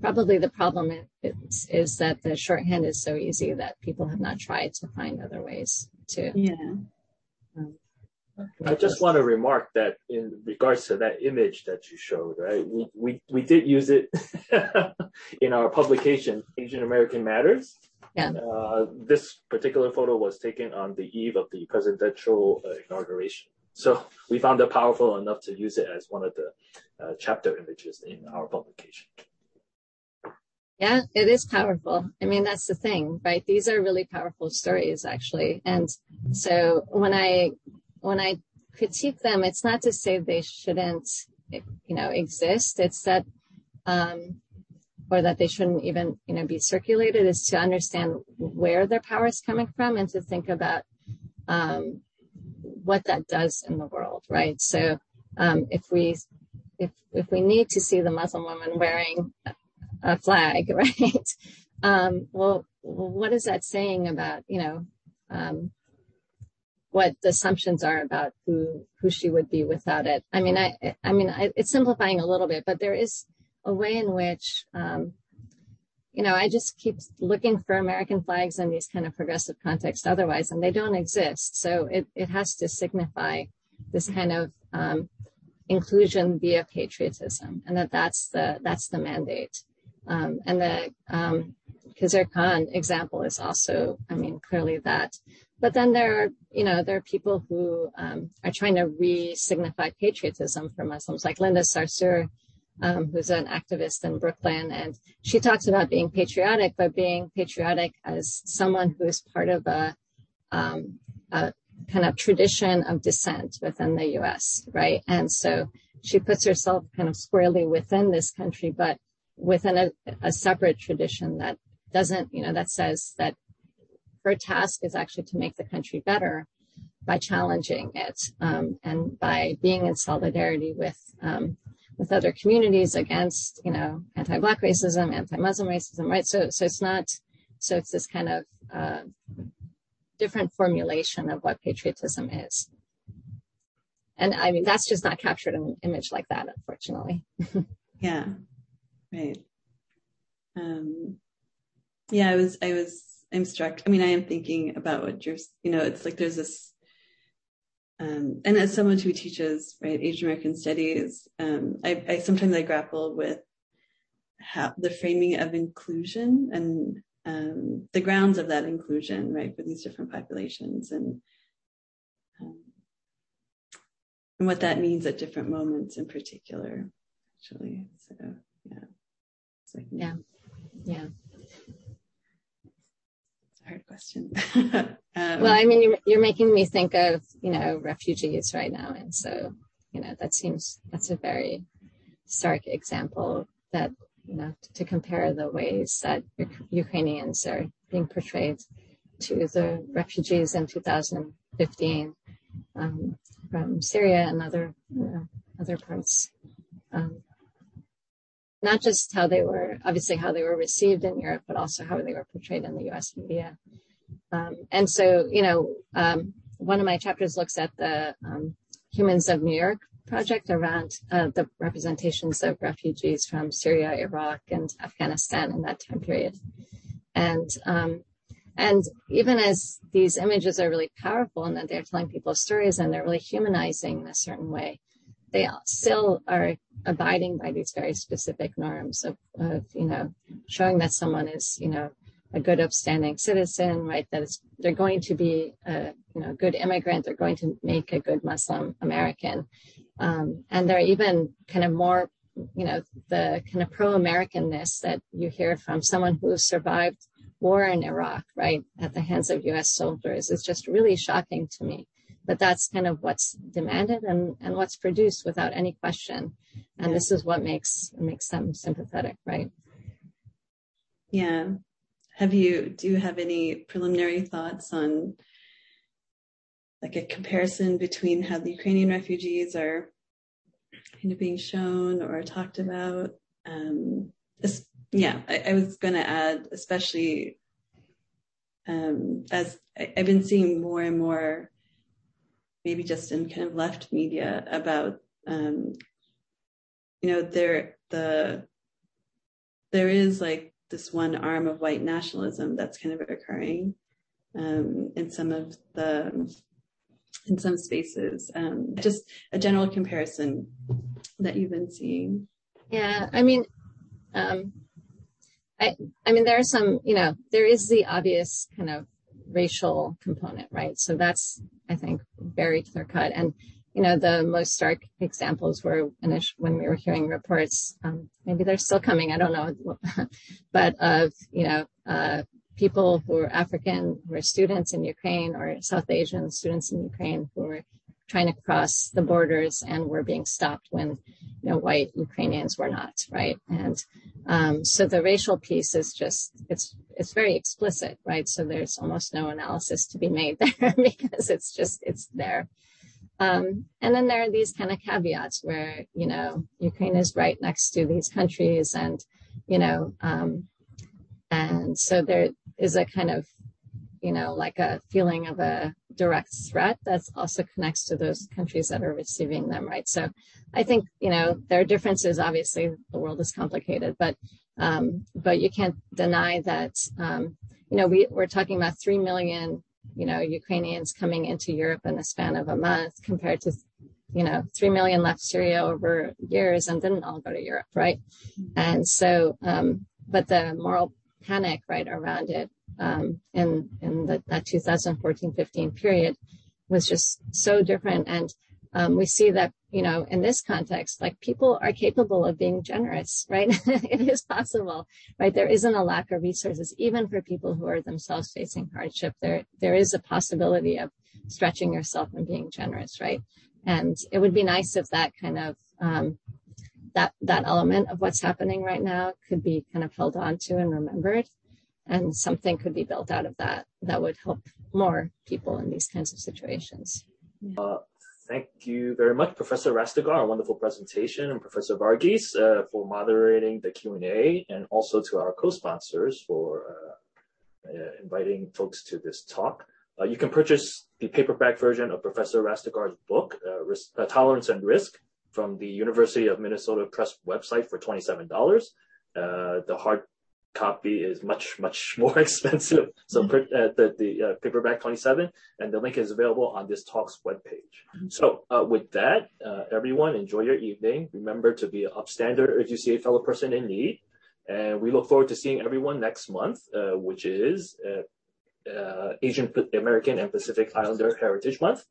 [0.00, 0.90] Probably the problem
[1.22, 5.22] is, is that the shorthand is so easy that people have not tried to find
[5.22, 6.32] other ways to.
[6.34, 6.54] Yeah.
[7.56, 7.74] Um,
[8.64, 12.66] I just want to remark that in regards to that image that you showed, right?
[12.66, 14.10] We we, we did use it
[15.40, 17.78] in our publication, Asian American Matters.
[18.14, 18.30] Yeah.
[18.30, 23.50] Uh, this particular photo was taken on the eve of the presidential uh, inauguration.
[23.72, 26.52] So we found it powerful enough to use it as one of the
[27.02, 29.06] uh, chapter images in our publication.
[30.80, 32.08] Yeah, it is powerful.
[32.22, 33.44] I mean, that's the thing, right?
[33.46, 35.60] These are really powerful stories, actually.
[35.66, 35.90] And
[36.32, 37.50] so when I
[38.00, 38.38] when I
[38.76, 41.08] critique them, it's not to say they shouldn't,
[41.50, 42.80] you know, exist.
[42.80, 43.24] It's that,
[43.86, 44.40] um,
[45.10, 47.26] or that they shouldn't even, you know, be circulated.
[47.26, 50.82] Is to understand where their power is coming from and to think about
[51.48, 52.02] um,
[52.62, 54.60] what that does in the world, right?
[54.60, 54.98] So
[55.36, 56.16] um, if we
[56.78, 59.32] if if we need to see the Muslim woman wearing
[60.02, 61.28] a flag, right?
[61.82, 64.86] Um, well, what is that saying about you know
[65.28, 65.72] um,
[66.90, 70.24] what the assumptions are about who who she would be without it?
[70.32, 73.26] I mean, I I mean, I, it's simplifying a little bit, but there is
[73.64, 75.14] a way in which um,
[76.12, 80.06] you know, I just keep looking for American flags in these kind of progressive contexts
[80.06, 81.60] otherwise, and they don't exist.
[81.60, 83.44] So it, it has to signify
[83.92, 85.08] this kind of um,
[85.68, 89.62] inclusion via patriotism, and that that's the that's the mandate.
[90.08, 91.54] Um, and the um,
[92.00, 95.16] Khizr Khan example is also, I mean, clearly that.
[95.58, 99.90] But then there are, you know, there are people who um, are trying to re-signify
[100.00, 102.28] patriotism for Muslims, like Linda Sarsour
[102.82, 104.72] um, who's an activist in Brooklyn.
[104.72, 109.66] And she talks about being patriotic, but being patriotic as someone who is part of
[109.66, 109.94] a,
[110.50, 110.98] um,
[111.30, 111.52] a
[111.90, 115.02] kind of tradition of dissent within the US, right?
[115.06, 115.70] And so
[116.02, 118.98] she puts herself kind of squarely within this country, but
[119.36, 119.90] within a,
[120.22, 121.58] a separate tradition that
[121.92, 123.34] doesn't, you know, that says that
[124.24, 126.46] her task is actually to make the country better
[127.04, 131.56] by challenging it um, and by being in solidarity with um,
[132.00, 136.26] with other communities against, you know, anti-black racism, anti-Muslim racism, right?
[136.26, 137.10] So, so it's not,
[137.58, 139.00] so it's this kind of uh,
[140.18, 142.70] different formulation of what patriotism is.
[144.16, 147.22] And I mean, that's just not captured in an image like that, unfortunately.
[148.00, 148.24] yeah,
[149.12, 149.38] right.
[150.56, 151.18] Um,
[152.10, 153.82] yeah, I was, I was, I'm struck.
[153.86, 156.70] I mean, I am thinking about what you're, you know, it's like there's this
[158.00, 162.62] um, and as someone who teaches right Asian American studies, um, I, I, sometimes I
[162.62, 163.40] grapple with
[164.40, 169.84] how the framing of inclusion and um, the grounds of that inclusion, right, for these
[169.84, 171.20] different populations, and
[172.40, 172.58] um,
[174.38, 176.88] and what that means at different moments in particular.
[177.38, 178.14] Actually, so
[178.64, 178.78] yeah,
[179.74, 180.14] like, yeah,
[180.84, 181.06] yeah
[183.70, 184.30] hard question.
[184.54, 188.92] um, well, I mean, you're, you're making me think of, you know, refugees right now.
[188.96, 189.54] And so,
[189.92, 191.62] you know, that seems, that's a very
[192.26, 193.92] stark example that,
[194.26, 196.22] you know, to, compare the ways that
[196.70, 198.58] Ukrainians are being portrayed
[199.20, 202.14] to the refugees in 2015
[202.76, 203.16] um,
[203.50, 205.28] from Syria and other you know,
[205.60, 206.30] other parts.
[206.92, 207.22] Um,
[208.62, 211.98] not just how they were, obviously how they were received in Europe, but also how
[211.98, 213.16] they were portrayed in the U.S.
[213.16, 213.56] media.
[214.32, 218.54] Um, and so, you know, um, one of my chapters looks at the um,
[218.92, 224.74] Humans of New York project around uh, the representations of refugees from Syria, Iraq, and
[224.82, 226.34] Afghanistan in that time period.
[227.14, 228.04] And um,
[228.56, 232.92] and even as these images are really powerful and that they're telling people stories and
[232.92, 234.80] they're really humanizing in a certain way,
[235.32, 236.56] they still are
[236.86, 240.12] abiding by these very specific norms of, of you know,
[240.48, 241.90] showing that someone is, you know,
[242.32, 244.06] a good upstanding citizen, right?
[244.12, 247.92] That it's, they're going to be a you know good immigrant, they're going to make
[247.92, 249.46] a good Muslim American,
[249.98, 252.10] um, and they're even kind of more,
[252.54, 257.06] you know, the kind of pro-Americanness that you hear from someone who survived
[257.40, 259.70] war in Iraq, right, at the hands of U.S.
[259.70, 261.88] soldiers is just really shocking to me.
[262.30, 266.34] But that's kind of what's demanded and, and what's produced without any question.
[266.78, 269.50] And this is what makes makes them sympathetic, right?
[271.10, 271.54] Yeah.
[272.18, 275.14] Have you do you have any preliminary thoughts on
[276.80, 279.90] like a comparison between how the Ukrainian refugees are
[281.02, 283.10] kind of being shown or talked about?
[283.44, 287.38] Um, this, yeah, I, I was going to add, especially
[288.68, 291.50] um, as I, I've been seeing more and more,
[292.64, 295.72] maybe just in kind of left media about, um,
[297.02, 298.46] you know, there the
[299.72, 303.74] there is like this one arm of white nationalism that's kind of occurring
[304.38, 306.34] um, in some of the
[307.26, 308.30] in some spaces.
[308.34, 310.48] Um, just a general comparison
[311.18, 312.28] that you've been seeing.
[312.70, 313.44] Yeah, I mean,
[314.14, 314.52] um,
[315.60, 318.86] I, I mean, there are some, you know, there is the obvious kind of
[319.30, 320.78] racial component, right?
[320.78, 323.12] So that's, I think, very clear cut.
[323.14, 323.32] And,
[323.72, 325.90] you know, the most stark examples were
[326.36, 329.78] when we were hearing reports, um, maybe they're still coming, I don't know,
[330.52, 332.22] but of, you know, uh,
[332.56, 337.30] people who are African, who are students in Ukraine or South Asian students in Ukraine
[337.34, 337.62] who were
[338.10, 340.98] trying to cross the borders and were being stopped when,
[341.42, 343.38] you know, white Ukrainians were not, right?
[343.48, 343.82] And
[344.26, 348.28] um, so the racial piece is just it's it's very explicit, right?
[348.28, 352.48] So there's almost no analysis to be made there because it's just it's there.
[353.20, 357.38] Um, and then there are these kind of caveats where you know Ukraine is right
[357.40, 358.98] next to these countries, and
[359.46, 360.48] you know, um,
[361.30, 363.26] and so there is a kind of
[364.00, 368.68] you know like a feeling of a direct threat that also connects to those countries
[368.68, 369.86] that are receiving them, right?
[369.86, 370.08] So
[370.54, 372.18] I think, you know, there are differences.
[372.18, 374.16] Obviously, the world is complicated, but
[374.58, 377.36] um, but you can't deny that, um,
[377.70, 379.62] you know, we, we're talking about 3 million,
[379.94, 383.52] you know, Ukrainians coming into Europe in the span of a month compared to,
[384.12, 388.00] you know, 3 million left Syria over years and didn't all go to Europe, right?
[388.56, 390.92] And so, um, but the moral
[391.22, 396.16] panic, right, around it in in that 2014-15 period
[396.68, 398.08] was just so different.
[398.08, 398.32] And
[398.72, 402.62] um, we see that you know in this context, like people are capable of being
[402.62, 403.48] generous, right?
[403.66, 404.86] it is possible,
[405.18, 405.34] right?
[405.34, 409.14] There isn't a lack of resources, even for people who are themselves facing hardship.
[409.20, 410.90] There there is a possibility of
[411.26, 413.20] stretching yourself and being generous, right?
[413.66, 416.18] And it would be nice if that kind of um,
[416.94, 420.56] that that element of what's happening right now could be kind of held on to
[420.56, 421.28] and remembered
[421.86, 424.40] and something could be built out of that that would help
[424.72, 427.04] more people in these kinds of situations.
[427.56, 427.78] Uh,
[428.28, 433.60] thank you very much, Professor Rastegar, a wonderful presentation, and Professor Varghese uh, for moderating
[433.60, 436.92] the Q&A, and also to our co-sponsors for uh,
[437.68, 439.66] uh inviting folks to this talk.
[440.00, 444.62] Uh, you can purchase the paperback version of Professor Rastegar's book, uh, Risk, Tolerance and
[444.62, 444.98] Risk,
[445.32, 448.28] from the University of Minnesota Press website for $27.
[449.14, 450.02] the hard
[450.54, 452.90] copy is much much more expensive.
[453.06, 453.54] So mm-hmm.
[453.54, 457.74] uh, the the uh, paperback 27, and the link is available on this talk's webpage.
[457.96, 458.08] Mm-hmm.
[458.08, 461.08] So uh, with that, uh, everyone enjoy your evening.
[461.12, 464.00] Remember to be an upstander if you see a fellow person in need,
[464.48, 470.18] and we look forward to seeing everyone next month, uh, which is uh, Asian American
[470.18, 471.84] and Pacific Islander Heritage Month.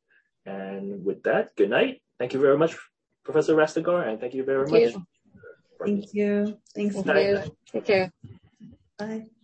[0.45, 2.01] And with that, good night.
[2.18, 2.76] Thank you very much,
[3.24, 4.93] Professor Rastegar, and thank you very thank much.
[4.93, 5.05] You.
[5.86, 6.57] Thank you.
[6.76, 6.95] Thanks.
[6.95, 7.55] Thank you.
[7.72, 8.12] Take care.
[8.99, 9.38] Bye.